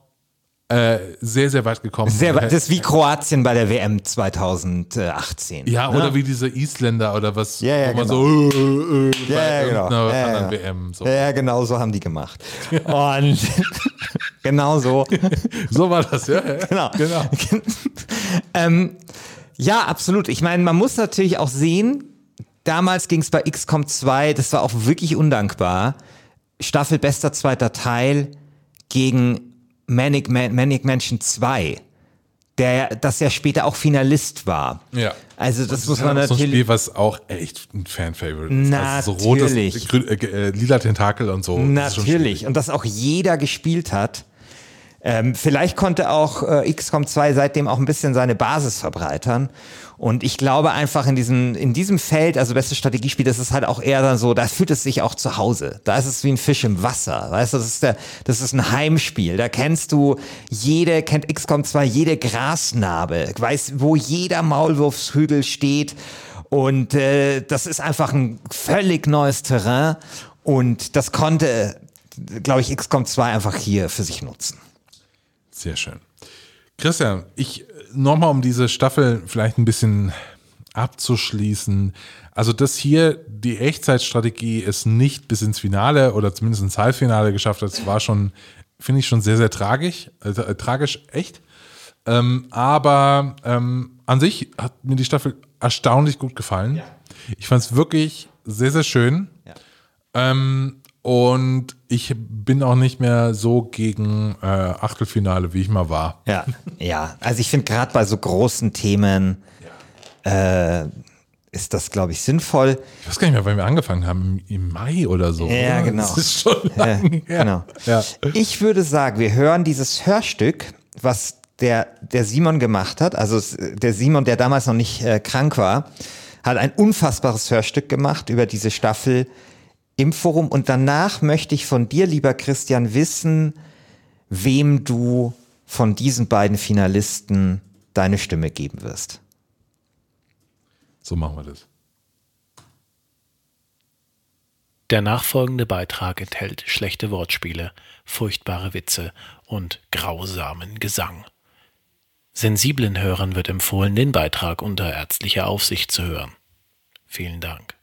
äh, 0.69 1.17
sehr, 1.19 1.49
sehr 1.49 1.65
weit 1.65 1.83
gekommen. 1.83 2.09
Sehr, 2.09 2.33
das 2.33 2.53
ist 2.53 2.69
wie 2.69 2.79
Kroatien 2.79 3.43
bei 3.43 3.53
der 3.53 3.69
WM 3.69 4.03
2018. 4.03 5.67
Ja, 5.67 5.91
ne? 5.91 5.97
oder 5.97 6.15
wie 6.15 6.23
diese 6.23 6.47
Isländer 6.47 7.13
oder 7.13 7.35
was, 7.35 7.59
Ja, 7.59 7.75
ja, 7.75 7.89
wo 7.91 7.97
man 7.97 8.07
genau. 8.07 8.49
so 8.49 8.57
äh, 8.57 9.09
äh, 9.09 9.11
bei 9.27 9.33
Ja, 9.33 9.43
ja, 9.43 9.63
genau. 9.65 9.89
Ja, 10.09 10.15
ja, 10.15 10.25
anderen. 10.25 10.51
WM. 10.51 10.93
So. 10.93 11.05
Ja, 11.05 11.31
genau 11.31 11.65
so 11.65 11.77
haben 11.77 11.91
die 11.91 11.99
gemacht. 11.99 12.43
Und 12.85 13.37
genau 14.43 14.79
so. 14.79 15.05
so 15.69 15.89
war 15.89 16.03
das, 16.03 16.27
ja. 16.27 16.41
ja. 16.43 16.65
Genau. 16.65 16.91
genau. 16.97 17.61
ähm, 18.53 18.97
ja, 19.57 19.81
absolut. 19.81 20.29
Ich 20.29 20.41
meine, 20.41 20.63
man 20.63 20.77
muss 20.77 20.97
natürlich 20.97 21.37
auch 21.37 21.49
sehen, 21.49 22.12
damals 22.63 23.07
ging 23.07 23.21
es 23.21 23.29
bei 23.29 23.41
XCOM 23.41 23.87
2, 23.87 24.33
das 24.33 24.53
war 24.53 24.61
auch 24.61 24.71
wirklich 24.73 25.15
undankbar. 25.15 25.95
Staffel 26.59 26.99
bester 26.99 27.31
zweiter 27.33 27.73
Teil 27.73 28.31
gegen 28.89 29.39
Manic, 29.87 30.29
Man 30.29 30.55
Manic 30.55 30.85
Mansion 30.85 31.19
2, 31.19 31.77
der, 32.57 32.95
das 32.95 33.19
ja 33.19 33.29
später 33.29 33.65
auch 33.65 33.75
Finalist 33.75 34.47
war. 34.47 34.81
Ja. 34.91 35.13
Also 35.35 35.63
das, 35.63 35.81
Das 35.81 35.87
muss 35.87 35.97
ist 35.99 36.05
man 36.05 36.17
halt 36.17 36.25
auch 36.31 36.35
so 36.37 36.43
ein 36.43 36.49
natürlich. 36.49 36.61
Spiel, 36.61 36.67
was 36.67 36.95
auch 36.95 37.19
echt 37.27 37.73
ein 37.73 37.85
Fan-Favorite 37.85 38.53
ist. 38.53 38.73
Also 38.73 39.17
so 39.17 39.35
Natürlich. 39.35 39.93
rotes, 39.93 40.07
äh, 40.07 40.47
äh, 40.47 40.49
lila 40.51 40.79
Tentakel 40.79 41.29
und 41.29 41.43
so. 41.43 41.57
Natürlich. 41.57 42.45
Und 42.45 42.55
das 42.55 42.69
auch 42.69 42.85
jeder 42.85 43.37
gespielt 43.37 43.91
hat. 43.91 44.25
Ähm, 45.05 45.35
vielleicht 45.35 45.75
konnte 45.75 46.09
auch 46.11 46.43
äh, 46.43 46.71
XCOM 46.71 47.05
2 47.05 47.33
seitdem 47.33 47.67
auch 47.67 47.77
ein 47.77 47.83
bisschen 47.85 48.13
seine 48.13 48.35
Basis 48.35 48.79
verbreitern. 48.79 49.49
Und 50.03 50.21
ich 50.21 50.35
glaube 50.35 50.71
einfach 50.71 51.07
in 51.07 51.15
diesem, 51.15 51.55
in 51.55 51.71
diesem 51.71 51.97
Feld, 51.97 52.37
also 52.37 52.53
beste 52.53 52.75
Strategiespiel, 52.75 53.23
das 53.23 53.39
ist 53.39 53.53
halt 53.53 53.63
auch 53.63 53.81
eher 53.81 54.01
dann 54.01 54.17
so, 54.17 54.33
da 54.33 54.47
fühlt 54.47 54.69
es 54.69 54.83
sich 54.83 55.01
auch 55.01 55.15
zu 55.15 55.37
Hause. 55.37 55.79
Da 55.85 55.97
ist 55.97 56.07
es 56.07 56.25
wie 56.25 56.33
ein 56.33 56.35
Fisch 56.35 56.65
im 56.65 56.83
Wasser. 56.83 57.31
Weißt 57.31 57.53
du, 57.53 57.57
das 57.57 57.67
ist 57.67 57.83
der, 57.83 57.95
das 58.25 58.41
ist 58.41 58.51
ein 58.51 58.69
Heimspiel. 58.69 59.37
Da 59.37 59.47
kennst 59.47 59.93
du 59.93 60.17
jede, 60.49 61.03
kennt 61.03 61.33
XCOM 61.33 61.63
2 61.63 61.85
jede 61.85 62.17
Grasnarbe, 62.17 63.31
weiß, 63.37 63.75
wo 63.77 63.95
jeder 63.95 64.41
Maulwurfshügel 64.41 65.41
steht. 65.41 65.95
Und 66.49 66.93
äh, 66.95 67.39
das 67.39 67.65
ist 67.65 67.79
einfach 67.79 68.11
ein 68.11 68.41
völlig 68.51 69.07
neues 69.07 69.41
Terrain. 69.43 69.95
Und 70.43 70.97
das 70.97 71.13
konnte, 71.13 71.79
glaube 72.43 72.59
ich, 72.59 72.75
XCOM 72.75 73.05
2 73.05 73.31
einfach 73.31 73.55
hier 73.55 73.87
für 73.87 74.03
sich 74.03 74.21
nutzen. 74.21 74.57
Sehr 75.49 75.77
schön. 75.77 76.01
Christian, 76.77 77.23
ich 77.37 77.65
nochmal 77.93 78.29
um 78.29 78.41
diese 78.41 78.69
Staffel 78.69 79.21
vielleicht 79.25 79.57
ein 79.57 79.65
bisschen 79.65 80.11
abzuschließen. 80.73 81.93
Also, 82.31 82.53
dass 82.53 82.75
hier 82.75 83.19
die 83.27 83.59
Echtzeitstrategie 83.59 84.63
es 84.63 84.85
nicht 84.85 85.27
bis 85.27 85.41
ins 85.41 85.59
Finale 85.59 86.13
oder 86.13 86.33
zumindest 86.33 86.63
ins 86.63 86.77
Halbfinale 86.77 87.31
geschafft 87.31 87.61
hat, 87.61 87.71
das 87.71 87.85
war 87.85 87.99
schon, 87.99 88.31
finde 88.79 88.99
ich 88.99 89.07
schon 89.07 89.21
sehr, 89.21 89.37
sehr 89.37 89.49
tragisch. 89.49 90.09
Äh, 90.23 90.29
äh, 90.29 90.55
tragisch, 90.55 91.03
echt. 91.11 91.41
Ähm, 92.05 92.47
aber 92.49 93.35
ähm, 93.43 93.99
an 94.05 94.19
sich 94.19 94.51
hat 94.57 94.83
mir 94.83 94.95
die 94.95 95.05
Staffel 95.05 95.35
erstaunlich 95.59 96.19
gut 96.19 96.35
gefallen. 96.35 96.81
Ich 97.37 97.47
fand 97.47 97.63
es 97.63 97.75
wirklich 97.75 98.27
sehr, 98.43 98.71
sehr 98.71 98.83
schön. 98.83 99.29
Ähm, 100.13 100.81
und 101.03 101.75
ich 101.89 102.15
bin 102.17 102.63
auch 102.63 102.75
nicht 102.75 102.99
mehr 102.99 103.33
so 103.33 103.61
gegen 103.61 104.35
äh, 104.41 104.45
Achtelfinale, 104.45 105.53
wie 105.53 105.61
ich 105.61 105.69
mal 105.69 105.89
war. 105.89 106.21
Ja, 106.25 106.45
ja. 106.79 107.15
Also 107.19 107.41
ich 107.41 107.49
finde 107.49 107.65
gerade 107.65 107.91
bei 107.93 108.05
so 108.05 108.17
großen 108.17 108.71
Themen 108.73 109.43
äh, 110.25 110.85
ist 111.51 111.73
das, 111.73 111.91
glaube 111.91 112.13
ich, 112.13 112.21
sinnvoll. 112.21 112.79
Ich 113.01 113.09
weiß 113.09 113.19
gar 113.19 113.27
nicht 113.27 113.35
mehr, 113.35 113.45
wann 113.45 113.57
wir 113.57 113.65
angefangen 113.65 114.07
haben. 114.07 114.41
Im, 114.47 114.69
Mai 114.69 115.05
oder 115.07 115.33
so. 115.33 115.47
Ja, 115.47 115.75
oder? 115.79 115.83
genau. 115.83 116.03
Das 116.03 116.17
ist 116.17 116.39
schon 116.39 116.71
Ja, 116.77 116.85
lange 116.85 117.09
her. 117.09 117.21
genau. 117.43 117.63
Ja. 117.85 118.03
Ich 118.33 118.61
würde 118.61 118.81
sagen, 118.81 119.19
wir 119.19 119.33
hören 119.33 119.63
dieses 119.65 120.07
Hörstück, 120.07 120.73
was 121.01 121.39
der, 121.59 121.87
der 122.01 122.23
Simon 122.23 122.59
gemacht 122.59 123.01
hat. 123.01 123.13
Also 123.15 123.39
der 123.59 123.93
Simon, 123.93 124.23
der 124.25 124.37
damals 124.37 124.65
noch 124.67 124.73
nicht 124.73 125.03
äh, 125.03 125.19
krank 125.19 125.57
war, 125.57 125.89
hat 126.43 126.57
ein 126.57 126.71
unfassbares 126.71 127.51
Hörstück 127.51 127.89
gemacht 127.89 128.29
über 128.29 128.45
diese 128.45 128.71
Staffel 128.71 129.27
im 129.95 130.13
Forum. 130.13 130.47
Und 130.47 130.69
danach 130.69 131.21
möchte 131.21 131.55
ich 131.55 131.65
von 131.65 131.89
dir, 131.89 132.05
lieber 132.07 132.33
Christian, 132.33 132.93
wissen, 132.93 133.53
wem 134.29 134.83
du 134.83 135.33
von 135.65 135.95
diesen 135.95 136.27
beiden 136.27 136.57
Finalisten 136.57 137.61
deine 137.93 138.17
Stimme 138.17 138.49
geben 138.51 138.81
wirst. 138.81 139.21
So 141.01 141.15
machen 141.15 141.37
wir 141.37 141.43
das. 141.43 141.67
Der 144.89 145.01
nachfolgende 145.01 145.65
Beitrag 145.65 146.21
enthält 146.21 146.63
schlechte 146.67 147.09
Wortspiele, 147.09 147.71
furchtbare 148.05 148.73
Witze 148.73 149.13
und 149.45 149.81
grausamen 149.91 150.79
Gesang. 150.79 151.25
Sensiblen 152.33 152.99
Hörern 152.99 153.35
wird 153.35 153.49
empfohlen, 153.49 153.95
den 153.95 154.11
Beitrag 154.11 154.61
unter 154.61 154.91
ärztlicher 154.91 155.47
Aufsicht 155.47 155.91
zu 155.91 156.03
hören. 156.03 156.31
Vielen 157.05 157.41
Dank. 157.41 157.75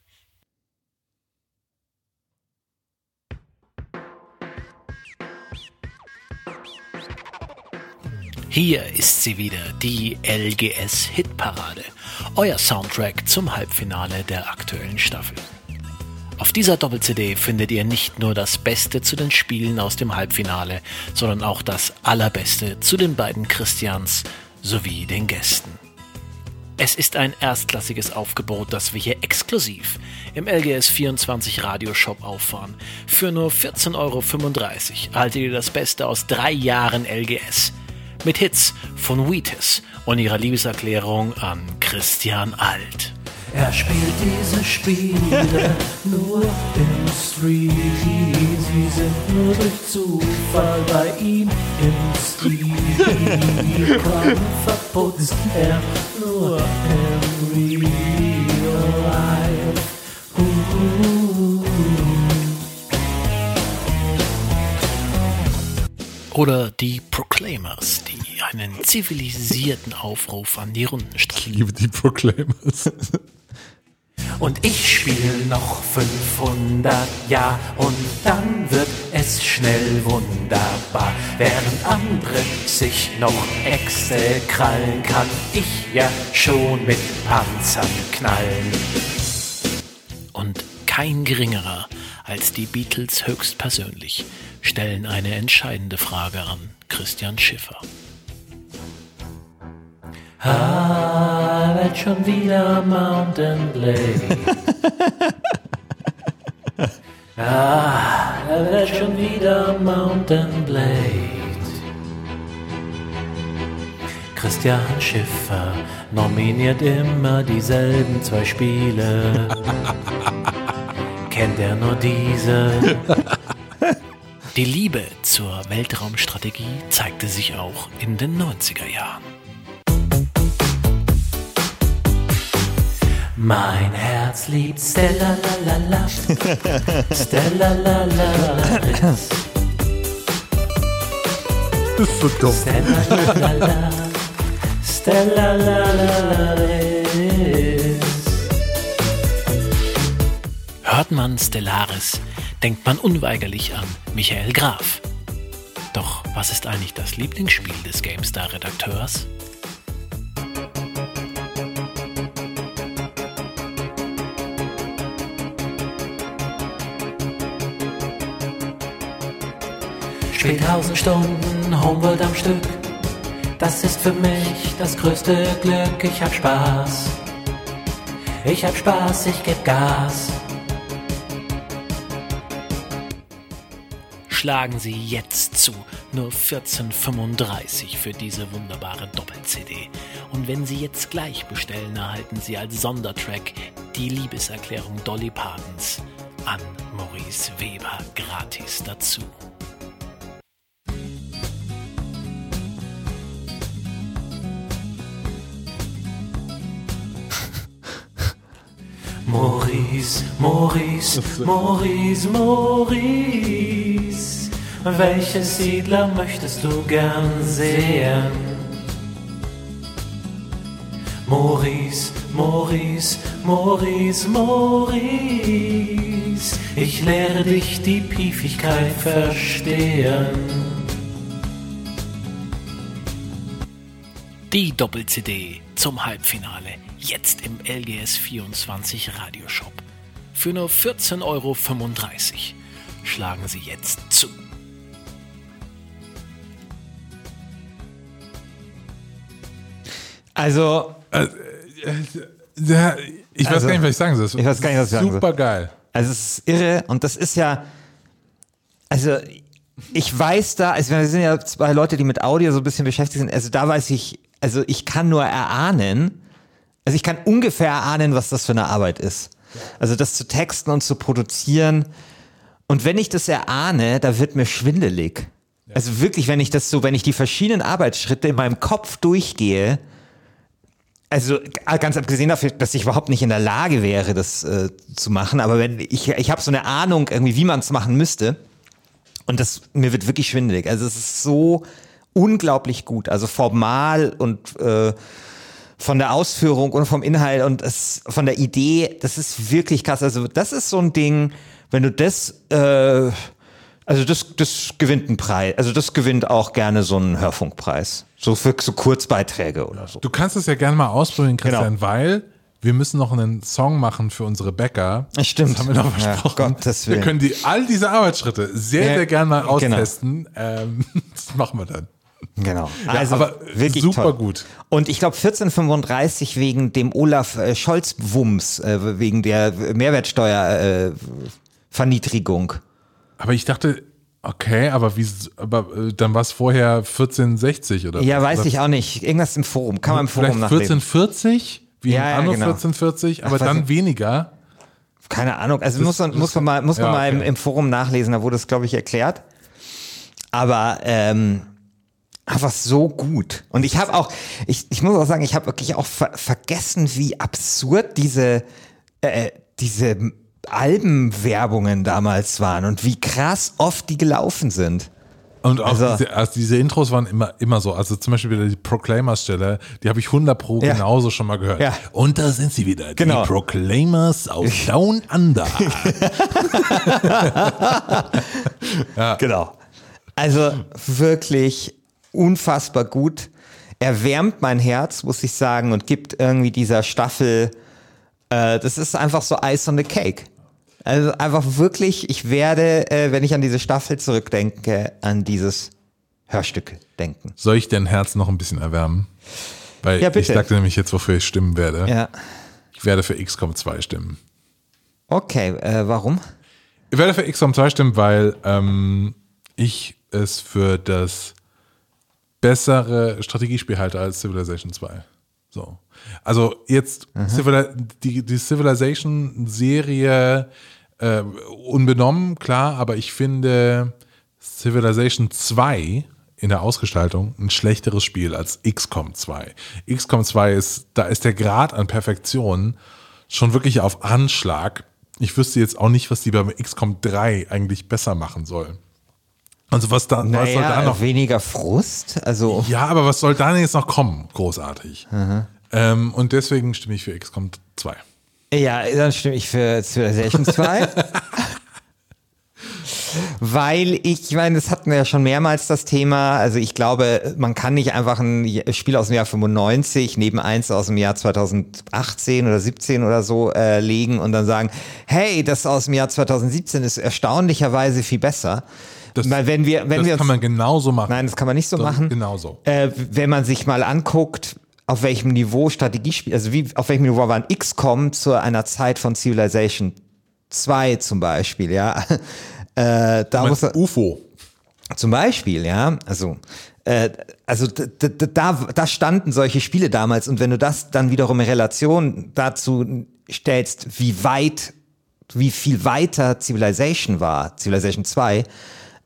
Hier 8.53 8.85
ist 8.97 9.23
sie 9.23 9.39
wieder, 9.39 9.73
die 9.81 10.19
LGS 10.25 11.05
Hitparade, 11.05 11.85
euer 12.35 12.59
Soundtrack 12.59 13.29
zum 13.29 13.57
Halbfinale 13.57 14.25
der 14.25 14.51
aktuellen 14.51 14.99
Staffel. 14.99 15.37
Auf 16.37 16.51
dieser 16.51 16.77
Doppel-CD 16.77 17.37
findet 17.37 17.71
ihr 17.71 17.85
nicht 17.85 18.19
nur 18.19 18.35
das 18.35 18.59
Beste 18.59 19.03
zu 19.03 19.15
den 19.15 19.31
Spielen 19.31 19.79
aus 19.79 19.95
dem 19.95 20.17
Halbfinale, 20.17 20.83
sondern 21.15 21.45
auch 21.45 21.63
das 21.63 21.93
Allerbeste 22.03 22.81
zu 22.81 22.97
den 22.97 23.15
beiden 23.15 23.47
Christians 23.47 24.25
sowie 24.63 25.07
den 25.07 25.29
Gästen. 25.29 25.71
Es 26.77 26.97
ist 26.97 27.15
ein 27.15 27.35
erstklassiges 27.39 28.15
Aufgebot, 28.15 28.73
das 28.73 28.93
wir 28.95 29.01
hier 29.01 29.19
exklusiv 29.21 30.01
im 30.35 30.49
LGS 30.49 30.89
24 30.89 31.63
Radioshop 31.63 32.25
auffahren. 32.25 32.75
Für 33.07 33.31
nur 33.31 33.53
14,35 33.53 33.95
Euro 33.95 34.25
erhaltet 35.13 35.43
ihr 35.43 35.53
das 35.53 35.71
Beste 35.71 36.09
aus 36.09 36.27
drei 36.27 36.51
Jahren 36.51 37.05
LGS. 37.05 37.75
Mit 38.25 38.39
Hits 38.39 38.75
von 38.97 39.31
Wheatus 39.31 39.83
und 40.05 40.19
ihrer 40.19 40.39
Liebeserklärung 40.39 41.35
an 41.39 41.61
Christian 41.81 42.55
Alt. 42.55 43.13
Er 43.53 43.73
spielt 43.73 44.15
diese 44.23 44.65
Spiele 44.65 45.75
nur 46.05 46.43
im 46.43 47.09
Stream. 47.09 47.73
Sie 48.73 48.89
sind 48.89 49.35
nur 49.35 49.55
durch 49.55 49.87
Zufall 49.91 50.81
bei 50.93 51.19
ihm 51.19 51.49
im 51.81 52.11
Qualen 54.01 54.39
verputzt 54.65 55.35
er 55.57 55.83
nur 56.21 56.59
im 56.59 57.10
Oder 66.35 66.71
die 66.71 67.01
Proclaimers, 67.11 68.05
die 68.05 68.41
einen 68.43 68.85
zivilisierten 68.85 69.93
Aufruf 69.95 70.59
an 70.59 70.73
die 70.73 70.85
Runden 70.85 71.09
Ich 71.15 71.23
starten. 71.23 71.53
liebe 71.53 71.73
die 71.73 71.89
Proclaimers. 71.89 72.93
Und 74.39 74.65
ich 74.65 74.99
spiel 75.01 75.47
noch 75.49 75.83
500 75.83 76.95
Jahr 77.29 77.59
und 77.77 77.97
dann 78.23 78.71
wird 78.71 78.89
es 79.13 79.43
schnell 79.43 80.05
wunderbar. 80.05 81.13
Während 81.37 81.85
andere 81.85 82.41
sich 82.67 83.11
noch 83.19 83.35
Äxte 83.65 84.41
krallen, 84.47 85.03
kann 85.03 85.27
ich 85.53 85.93
ja 85.95 86.09
schon 86.33 86.85
mit 86.87 86.99
Panzern 87.27 87.89
knallen. 88.13 88.73
Und 90.33 90.65
kein 90.87 91.25
geringerer 91.25 91.89
als 92.25 92.53
die 92.53 92.67
Beatles 92.67 93.27
höchstpersönlich 93.27 94.25
stellen 94.61 95.07
eine 95.07 95.35
entscheidende 95.35 95.99
Frage 95.99 96.41
an 96.41 96.71
Christian 96.89 97.39
Schiffer. 97.39 97.77
Ah, 100.43 101.75
wird 101.83 101.97
schon 101.99 102.27
wieder 102.27 102.83
Mountain 102.83 103.69
Blade. 103.73 104.39
ah, 107.37 108.33
er 108.51 108.73
wird 108.73 108.89
schon 108.89 109.17
wieder 109.17 109.79
Mountain 109.79 110.65
Blade. 110.65 111.31
Christian 114.35 114.81
Schiffer 115.01 115.73
nominiert 116.13 116.81
immer 116.81 117.43
dieselben 117.43 118.23
zwei 118.23 118.45
Spiele. 118.45 119.49
Kennt 121.31 121.59
er 121.59 121.75
nur 121.75 121.95
diese? 121.97 122.97
Die 124.57 124.65
Liebe 124.65 125.05
zur 125.23 125.63
Weltraumstrategie 125.69 126.67
zeigte 126.89 127.29
sich 127.29 127.55
auch 127.55 127.89
in 128.01 128.17
den 128.17 128.37
90er 128.37 128.87
Jahren. 128.93 129.23
Mein 133.37 133.93
Herz 133.93 134.49
liebt 134.49 134.81
Stella 134.81 135.37
la 135.43 135.55
la 135.67 135.77
la. 135.89 136.09
Stella 137.15 137.75
la 137.75 138.05
la. 138.07 138.33
Das 141.97 142.09
ist 142.09 142.21
so 142.21 142.29
dumm. 142.41 142.53
Stella 142.61 143.05
la 143.09 143.33
la 143.33 143.53
la. 143.53 143.91
Stella 144.85 145.55
la 145.55 145.79
la 145.79 145.93
la. 145.93 146.57
Hört 150.83 151.11
man 151.13 151.39
Stellaris, 151.39 152.21
denkt 152.63 152.85
man 152.85 152.99
unweigerlich 152.99 153.75
an 153.75 153.87
Michael 154.15 154.53
Graf. 154.53 155.01
Doch 155.95 156.23
was 156.35 156.51
ist 156.51 156.67
eigentlich 156.67 156.95
das 156.95 157.17
Lieblingsspiel 157.17 157.75
des 157.87 158.03
GameStar-Redakteurs? 158.03 159.27
Spiel 170.33 170.59
tausend 170.59 170.97
Stunden 170.97 171.85
Homeworld 171.85 172.23
am 172.23 172.35
Stück. 172.35 172.63
Das 173.59 173.85
ist 173.85 174.01
für 174.01 174.13
mich 174.13 174.75
das 174.79 174.97
größte 174.97 175.47
Glück. 175.61 176.03
Ich 176.03 176.23
hab 176.23 176.33
Spaß. 176.33 177.11
Ich 178.45 178.65
hab 178.65 178.75
Spaß, 178.75 179.27
ich 179.27 179.43
geb 179.43 179.63
Gas. 179.65 180.40
Schlagen 184.41 184.79
Sie 184.79 184.95
jetzt 184.95 185.59
zu, 185.59 185.71
nur 186.13 186.31
14,35 186.31 187.95
für 187.99 188.13
diese 188.13 188.51
wunderbare 188.55 189.07
Doppel-CD. 189.09 189.91
Und 190.33 190.49
wenn 190.49 190.65
Sie 190.65 190.79
jetzt 190.79 191.11
gleich 191.11 191.45
bestellen, 191.45 191.95
erhalten 191.95 192.41
Sie 192.41 192.57
als 192.57 192.81
Sondertrack 192.81 193.53
die 193.97 194.09
Liebeserklärung 194.09 194.97
Dolly 195.05 195.29
Partons 195.29 196.01
an 196.47 196.59
Maurice 196.97 197.53
Weber 197.59 197.99
gratis 198.15 198.83
dazu. 198.83 199.21
Maurice, 209.31 210.25
Maurice, 210.41 211.21
Maurice, 211.45 212.29
Maurice. 212.29 212.91
Welche 214.83 215.43
Siedler 215.45 216.09
möchtest 216.09 216.65
du 216.65 216.83
gern 216.83 217.31
sehen? 217.43 218.33
Maurice, 221.29 222.13
Maurice, 222.35 223.19
Maurice, 223.45 224.29
Maurice. 224.29 224.99
Ich 226.75 227.03
lehre 227.03 227.45
dich 227.45 227.81
die 227.83 228.01
Piefigkeit 228.01 228.93
verstehen. 228.93 230.27
Die 234.53 234.73
Doppel-CD 234.77 235.61
zum 235.77 236.05
Halbfinale. 236.05 236.90
Jetzt 237.11 237.45
im 237.45 237.59
LGS 237.67 238.17
24 238.19 239.19
Radioshop. 239.19 239.73
Für 240.33 240.53
nur 240.53 240.69
14,35 240.69 241.23
Euro. 241.25 241.57
Schlagen 243.03 243.49
Sie 243.49 243.59
jetzt 243.59 243.99
zu. 244.11 244.29
Also, 250.35 250.95
Ja, 252.57 252.95
ich 253.35 253.47
weiß 253.47 253.55
Also, 253.55 253.67
gar 253.67 253.73
nicht, 253.73 253.83
was 253.83 253.91
ich 253.91 253.97
sagen 253.97 254.17
soll. 254.17 254.27
ich 254.41 254.47
weiß 254.47 254.61
gar 254.61 254.69
nicht, 254.71 254.79
was 254.79 254.85
ich 254.87 254.91
sagen 254.93 255.07
soll. 255.07 255.15
Super 255.15 255.33
geil. 255.33 255.71
Also 255.93 256.13
es 256.13 256.39
ist 256.39 256.49
irre 256.49 256.85
und 256.87 257.03
das 257.03 257.17
ist 257.17 257.35
ja, 257.35 257.65
also 258.89 259.19
ich 259.93 260.17
weiß 260.17 260.55
da, 260.55 260.71
also 260.71 260.93
wir 260.93 261.05
sind 261.09 261.23
ja 261.23 261.41
zwei 261.41 261.73
Leute, 261.73 261.97
die 261.97 262.05
mit 262.05 262.23
Audio 262.23 262.53
so 262.53 262.59
ein 262.59 262.63
bisschen 262.63 262.85
beschäftigt 262.85 263.19
sind, 263.19 263.33
also 263.35 263.49
da 263.49 263.67
weiß 263.67 263.91
ich, 263.91 264.21
also 264.41 264.63
ich 264.69 264.85
kann 264.85 265.09
nur 265.09 265.25
erahnen, 265.25 266.20
also 266.85 266.97
ich 266.97 267.03
kann 267.03 267.19
ungefähr 267.25 267.69
erahnen, 267.69 268.15
was 268.15 268.29
das 268.29 268.47
für 268.47 268.53
eine 268.53 268.67
Arbeit 268.67 268.99
ist. 268.99 269.31
Also 269.79 269.97
das 269.97 270.15
zu 270.15 270.27
texten 270.27 270.71
und 270.71 270.83
zu 270.83 270.95
produzieren 270.95 271.87
und 272.71 272.85
wenn 272.85 272.99
ich 272.99 273.09
das 273.09 273.27
erahne, 273.27 273.99
da 273.99 274.21
wird 274.21 274.37
mir 274.37 274.47
schwindelig. 274.47 275.27
Also 275.75 276.01
wirklich, 276.01 276.29
wenn 276.29 276.39
ich 276.39 276.51
das 276.51 276.71
so, 276.71 276.85
wenn 276.85 276.95
ich 276.95 277.03
die 277.03 277.13
verschiedenen 277.13 277.63
Arbeitsschritte 277.63 278.29
in 278.29 278.37
meinem 278.37 278.61
Kopf 278.61 278.97
durchgehe, 278.99 279.81
also 281.09 281.41
ganz 281.81 281.97
abgesehen 281.97 282.29
dafür, 282.29 282.51
dass 282.51 282.73
ich 282.75 282.83
überhaupt 282.85 283.09
nicht 283.09 283.23
in 283.23 283.29
der 283.29 283.41
Lage 283.41 283.83
wäre, 283.83 284.15
das 284.15 284.45
äh, 284.45 284.69
zu 284.95 285.11
machen, 285.11 285.41
aber 285.41 285.59
wenn 285.59 285.81
ich 285.81 286.11
ich 286.11 286.31
habe 286.31 286.41
so 286.41 286.53
eine 286.53 286.65
Ahnung 286.65 287.09
irgendwie, 287.11 287.35
wie 287.35 287.45
man 287.45 287.59
es 287.59 287.71
machen 287.71 287.97
müsste 287.97 288.37
und 289.27 289.41
das 289.41 289.63
mir 289.73 289.93
wird 289.93 290.07
wirklich 290.07 290.29
schwindelig. 290.29 290.69
Also 290.69 290.87
es 290.87 290.95
ist 290.95 291.25
so 291.25 291.65
unglaublich 292.13 292.85
gut, 292.85 293.09
also 293.09 293.27
formal 293.27 294.15
und 294.17 294.61
äh, 294.61 294.93
von 295.81 295.99
der 295.99 296.13
Ausführung 296.13 296.73
und 296.73 296.87
vom 296.87 297.03
Inhalt 297.03 297.43
und 297.43 297.63
es, 297.63 298.03
von 298.07 298.27
der 298.27 298.39
Idee, 298.39 298.99
das 299.01 299.19
ist 299.19 299.51
wirklich 299.51 299.83
krass. 299.83 300.03
Also 300.03 300.29
das 300.29 300.53
ist 300.53 300.71
so 300.71 300.79
ein 300.79 300.93
Ding, 300.93 301.33
wenn 301.71 301.83
du 301.83 301.91
das, 301.91 302.43
äh, 302.51 303.11
Also 303.87 304.05
das, 304.05 304.37
das 304.37 304.75
gewinnt 304.79 305.09
einen 305.09 305.17
Preis. 305.17 305.55
Also 305.59 305.73
das 305.73 305.93
gewinnt 305.95 306.31
auch 306.31 306.53
gerne 306.53 306.83
so 306.85 306.97
einen 306.97 307.19
Hörfunkpreis. 307.19 308.05
So 308.17 308.35
für 308.37 308.55
so 308.61 308.73
Kurzbeiträge 308.73 309.67
oder 309.69 309.89
so. 309.89 309.99
Du 310.01 310.11
kannst 310.11 310.37
es 310.37 310.47
ja 310.47 310.55
gerne 310.55 310.77
mal 310.77 310.89
ausprobieren, 310.89 311.37
Christian, 311.39 311.75
Genau. 311.77 311.81
weil 311.81 312.23
wir 312.63 312.75
müssen 312.75 312.99
noch 312.99 313.11
einen 313.11 313.43
Song 313.43 313.79
machen 313.81 314.11
für 314.11 314.25
unsere 314.25 314.53
Bäcker. 314.53 315.07
Stimmt. 315.23 315.53
Das 315.53 315.59
haben 315.61 315.69
wir 315.69 315.83
noch 315.83 315.99
Ja, 315.99 316.13
versprochen. 316.13 316.55
Gottes 316.55 316.87
wir 316.89 317.01
können 317.01 317.19
die, 317.19 317.35
all 317.43 317.67
diese 317.67 317.91
Arbeitsschritte 317.91 318.51
sehr, 318.53 318.87
Ja, 318.87 318.95
sehr 318.97 319.07
gerne 319.07 319.27
mal 319.27 319.41
genau. 319.41 319.53
austesten. 319.55 320.29
Ähm, 320.37 320.85
das 321.15 321.35
machen 321.35 321.59
wir 321.59 321.65
dann. 321.67 321.89
Genau. 322.37 322.71
Ja, 322.87 323.01
aber 323.11 323.35
super 323.81 324.13
gut. 324.13 324.45
Und 324.69 324.89
ich 324.89 324.99
glaube 324.99 325.17
1435 325.17 326.37
wegen 326.37 326.73
dem 326.73 326.95
Olaf 326.95 327.37
äh, 327.37 327.55
Scholz-Wumms, 327.55 328.61
äh, 328.61 328.99
wegen 328.99 329.23
der 329.23 329.53
Mehrwertsteuer 329.53 330.61
äh, 330.61 330.93
Verniedrigung. 331.71 332.55
Aber 333.19 333.33
ich 333.33 333.45
dachte, 333.45 333.83
okay, 334.23 334.71
aber 334.71 334.97
wie, 334.97 335.07
aber 335.37 335.67
äh, 335.77 335.93
dann 335.95 336.15
war 336.15 336.23
es 336.23 336.33
vorher 336.33 336.77
1460 336.79 337.87
oder 337.89 338.01
Ja, 338.03 338.21
weiß 338.23 338.41
Oder 338.41 338.49
ich 338.49 338.59
auch 338.59 338.69
nicht. 338.69 339.03
Irgendwas 339.03 339.37
im 339.37 339.45
Forum. 339.45 339.81
Kann 339.81 339.95
man 339.95 340.05
im 340.05 340.09
Forum 340.09 340.41
nachlesen. 340.41 340.79
1440, 340.81 341.67
wie 341.83 341.93
Ja, 341.93 342.03
in 342.03 342.09
ja, 342.11 342.17
Anno 342.19 342.33
genau. 342.33 342.45
1440, 342.47 343.25
aber 343.25 343.37
Ach, 343.37 343.41
weiß 343.41 343.47
dann 343.47 343.63
ich- 343.65 343.69
weniger. 343.69 344.33
Keine 345.09 345.39
Ahnung. 345.39 345.61
Also 345.61 345.83
muss 345.83 345.99
man, 345.99 346.11
das- 346.13 346.21
muss 346.21 346.35
man 346.37 346.45
mal, 346.45 346.63
muss 346.63 346.79
man 346.79 346.87
ja, 346.87 346.93
mal 346.93 347.09
im, 347.11 347.17
okay. 347.19 347.29
im 347.29 347.37
Forum 347.37 347.69
nachlesen. 347.71 348.13
Da 348.13 348.23
wurde 348.23 348.37
es, 348.37 348.47
glaube 348.47 348.65
ich, 348.67 348.75
erklärt. 348.75 349.23
Aber 350.31 350.79
ähm, 350.85 351.43
einfach 352.31 352.51
so 352.53 352.89
gut. 352.89 353.45
Und 353.51 353.65
ich 353.65 353.77
habe 353.77 353.93
auch, 353.95 354.11
ich, 354.47 354.67
ich 354.71 354.83
muss 354.83 354.97
auch 354.97 355.07
sagen, 355.07 355.23
ich 355.23 355.35
habe 355.35 355.47
wirklich 355.47 355.75
auch 355.75 355.87
ver 355.87 356.11
vergessen, 356.15 356.89
wie 356.95 357.19
absurd 357.21 357.97
diese, 357.99 358.45
äh, 359.01 359.31
diese 359.59 359.97
Albenwerbungen 360.49 361.85
damals 361.85 362.41
waren 362.41 362.65
und 362.65 362.85
wie 362.85 362.99
krass 362.99 363.55
oft 363.59 363.89
die 363.91 363.99
gelaufen 363.99 364.51
sind. 364.51 364.91
Und 365.43 365.59
auch 365.61 365.69
Also- 365.69 365.97
diese, 365.97 366.13
also 366.15 366.33
diese 366.35 366.57
Intros 366.59 366.91
waren 366.91 367.07
immer, 367.07 367.33
immer 367.41 367.63
so. 367.63 367.73
Also 367.73 367.97
zum 367.97 368.11
Beispiel 368.11 368.31
wieder 368.31 368.47
die 368.47 368.57
Proclaimers-Stelle, 368.57 369.59
die 369.83 369.89
habe 369.89 369.99
ich 369.99 370.13
100 370.13 370.39
pro 370.39 370.61
Ja. 370.61 370.75
genauso 370.75 371.09
schon 371.09 371.27
mal 371.27 371.39
gehört. 371.39 371.61
Ja. 371.61 371.73
Und 371.93 372.19
da 372.19 372.31
sind 372.31 372.53
sie 372.53 372.67
wieder, 372.67 372.95
Genau. 372.95 373.23
die 373.23 373.29
Proclaimers 373.29 374.29
aus 374.29 374.51
Down 374.67 375.01
Under. 375.13 375.47
Genau. 379.19 379.53
Also 380.17 380.53
wirklich 380.87 381.75
unfassbar 382.13 382.85
gut. 382.85 383.31
Erwärmt 383.79 384.43
mein 384.43 384.59
Herz, 384.59 385.03
muss 385.03 385.23
ich 385.23 385.33
sagen, 385.33 385.73
und 385.73 385.87
gibt 385.87 386.21
irgendwie 386.21 386.51
dieser 386.51 386.83
Staffel, 386.83 387.51
äh, 388.29 388.59
das 388.59 388.79
ist 388.79 388.95
einfach 388.95 389.23
so 389.23 389.39
Ice 389.43 389.71
on 389.71 389.79
the 389.79 389.85
Cake. 389.85 390.25
Also 390.85 391.13
einfach 391.13 391.45
wirklich, 391.57 392.09
ich 392.11 392.31
werde, 392.31 392.91
äh, 392.91 393.13
wenn 393.13 393.25
ich 393.25 393.35
an 393.35 393.41
diese 393.41 393.59
Staffel 393.59 393.99
zurückdenke, 393.99 394.93
an 395.03 395.25
dieses 395.25 395.71
Hörstück 396.27 396.77
denken. 396.99 397.33
Soll 397.37 397.57
ich 397.57 397.69
dein 397.69 397.87
Herz 397.87 398.15
noch 398.15 398.29
ein 398.29 398.39
bisschen 398.39 398.59
erwärmen? 398.59 399.07
Weil 399.83 400.01
Ja, 400.01 400.15
ich 400.15 400.27
sagte 400.27 400.55
nämlich 400.55 400.77
jetzt, 400.77 400.93
wofür 400.93 401.17
ich 401.17 401.27
stimmen 401.27 401.57
werde. 401.57 401.87
Ja. 401.89 402.09
Ich 402.73 402.85
werde 402.85 403.03
für 403.03 403.23
XCOM 403.23 403.55
2 403.55 403.81
stimmen. 403.83 404.19
Okay, 405.09 405.51
äh, 405.51 405.87
warum? 405.89 406.21
Ich 406.91 406.99
werde 406.99 407.15
für 407.15 407.31
XCOM 407.31 407.53
2 407.53 407.71
stimmen, 407.71 407.97
weil 407.97 408.37
ähm, 408.45 409.15
ich 409.57 409.97
es 410.13 410.41
für 410.41 410.79
das 410.79 411.35
bessere 412.41 413.23
Strategiespiel 413.23 413.79
halte 413.79 414.01
als 414.01 414.21
Civilization 414.21 414.73
2. 414.73 415.05
So. 415.51 415.79
Also 416.25 416.57
jetzt 416.69 417.09
Civili 417.29 417.67
die, 418.03 418.25
die 418.25 418.39
Civilization-Serie 418.39 420.49
äh, 420.99 421.23
unbenommen, 421.67 422.37
klar, 422.37 422.77
aber 422.77 422.97
ich 422.97 423.13
finde 423.13 423.93
Civilization 424.41 425.31
2 425.31 426.05
in 426.37 426.49
der 426.49 426.63
Ausgestaltung 426.63 427.35
ein 427.39 427.51
schlechteres 427.51 428.05
Spiel 428.05 428.35
als 428.35 428.61
XCOM 428.63 429.13
2. 429.15 429.55
XCOM 429.93 430.25
2 430.25 430.55
ist, 430.55 430.87
da 430.95 431.03
ist 431.05 431.25
der 431.25 431.35
Grad 431.35 431.75
an 431.75 431.87
Perfektion 431.87 432.79
schon 433.29 433.53
wirklich 433.53 433.81
auf 433.81 434.03
Anschlag. 434.05 434.85
Ich 435.19 435.37
wüsste 435.37 435.61
jetzt 435.61 435.79
auch 435.79 435.91
nicht, 435.91 436.11
was 436.11 436.23
die 436.23 436.31
beim 436.31 436.49
XCOM 436.49 437.03
3 437.03 437.51
eigentlich 437.51 437.89
besser 437.89 438.15
machen 438.15 438.47
sollen. 438.47 438.79
Also 439.71 439.91
was 439.91 440.09
da, 440.09 440.19
was 440.19 440.53
soll 440.53 440.63
da 440.63 440.69
Naja, 440.69 440.83
noch 440.83 441.01
weniger 441.01 441.39
Frust. 441.41 442.21
Also 442.27 442.65
ja, 442.69 442.87
aber 442.87 443.07
was 443.07 443.21
soll 443.21 443.35
da 443.35 443.57
jetzt 443.57 443.75
noch 443.75 443.87
kommen? 443.87 444.29
Großartig. 444.35 445.07
Ähm, 445.73 446.13
und 446.15 446.33
deswegen 446.33 446.75
stimme 446.75 446.97
ich 446.97 447.05
für 447.05 447.17
XCOM 447.17 447.51
2. 447.77 447.95
Ja, 448.53 448.83
dann 448.97 449.13
stimme 449.13 449.37
ich 449.37 449.49
für 449.49 449.83
Civilization 449.83 450.45
2. 450.45 450.89
Weil 453.41 453.95
ich, 454.03 454.31
ich 454.31 454.37
meine, 454.37 454.57
das 454.57 454.71
hatten 454.71 454.91
wir 454.91 454.99
ja 454.99 455.05
schon 455.05 455.23
mehrmals 455.23 455.67
das 455.67 455.85
Thema. 455.85 456.37
Also 456.37 456.59
ich 456.59 456.75
glaube, 456.75 457.35
man 457.39 457.55
kann 457.55 457.75
nicht 457.75 457.93
einfach 457.93 458.19
ein 458.21 458.63
Spiel 458.73 458.97
aus 458.97 459.09
dem 459.09 459.15
Jahr 459.15 459.27
95 459.27 460.17
neben 460.17 460.39
eins 460.39 460.71
aus 460.71 460.87
dem 460.87 460.97
Jahr 460.97 461.15
2018 461.15 462.47
oder 462.47 462.61
17 462.61 463.03
oder 463.03 463.23
so 463.23 463.53
äh, 463.53 463.81
legen 463.81 464.19
und 464.19 464.33
dann 464.33 464.47
sagen, 464.47 464.71
hey, 465.07 465.43
das 465.43 465.67
aus 465.67 465.87
dem 465.87 465.95
Jahr 465.95 466.09
2017 466.09 466.83
ist 466.83 466.99
erstaunlicherweise 466.99 468.03
viel 468.03 468.19
besser. 468.19 468.65
Das- 469.15 469.29
Weil 469.31 469.47
wenn 469.47 469.67
wir, 469.67 469.89
wenn 469.89 469.99
das 469.99 470.07
wir 470.07 470.13
uns, 470.15 470.19
kann 470.19 470.27
man 470.27 470.41
genauso 470.41 470.93
machen. 470.93 471.11
nein, 471.11 471.27
das 471.27 471.37
kann 471.37 471.47
man 471.47 471.57
nicht 471.57 471.69
so 471.69 471.77
Das- 471.77 471.85
machen. 471.85 472.09
Genauso. 472.09 472.59
Äh, 472.65 472.89
wenn 472.97 473.31
man 473.31 473.45
sich 473.45 473.67
mal 473.67 473.83
anguckt, 473.83 474.57
auf 474.87 475.03
welchem 475.03 475.31
Niveau 475.31 475.71
Strategiespiel, 475.71 476.33
also 476.35 476.53
wie, 476.53 476.69
auf 476.75 476.89
welchem 476.89 477.03
Niveau 477.05 477.29
waren 477.29 477.45
XCOM 477.49 478.13
zu 478.13 478.35
einer 478.41 478.65
Zeit 478.65 478.99
von 478.99 479.15
Civilization 479.15 479.93
2 480.51 480.97
zum 480.97 481.21
Beispiel, 481.21 481.71
ja. 481.71 482.05
Äh, 482.77 483.25
da 483.29 483.47
muss 483.47 483.63
UFO. 483.75 484.21
zum 484.97 485.11
Beispiel, 485.11 485.67
ja, 485.67 485.99
also, 486.07 486.37
äh, 486.85 487.11
also 487.45 487.67
da, 487.67 488.53
da 488.75 488.87
standen 488.87 489.33
solche 489.33 489.61
Spiele 489.61 489.91
damals 489.91 490.29
und 490.29 490.39
wenn 490.39 490.51
du 490.51 490.57
das 490.57 490.91
dann 490.93 491.11
wiederum 491.11 491.41
in 491.41 491.47
Relation 491.47 492.31
dazu 492.37 493.05
stellst, 493.31 493.99
wie 493.99 494.23
weit, 494.23 494.73
wie 495.35 495.51
viel 495.51 495.85
weiter 495.85 496.39
Civilization 496.41 497.19
war, 497.19 497.57
Civilization 497.59 498.05
2, 498.05 498.45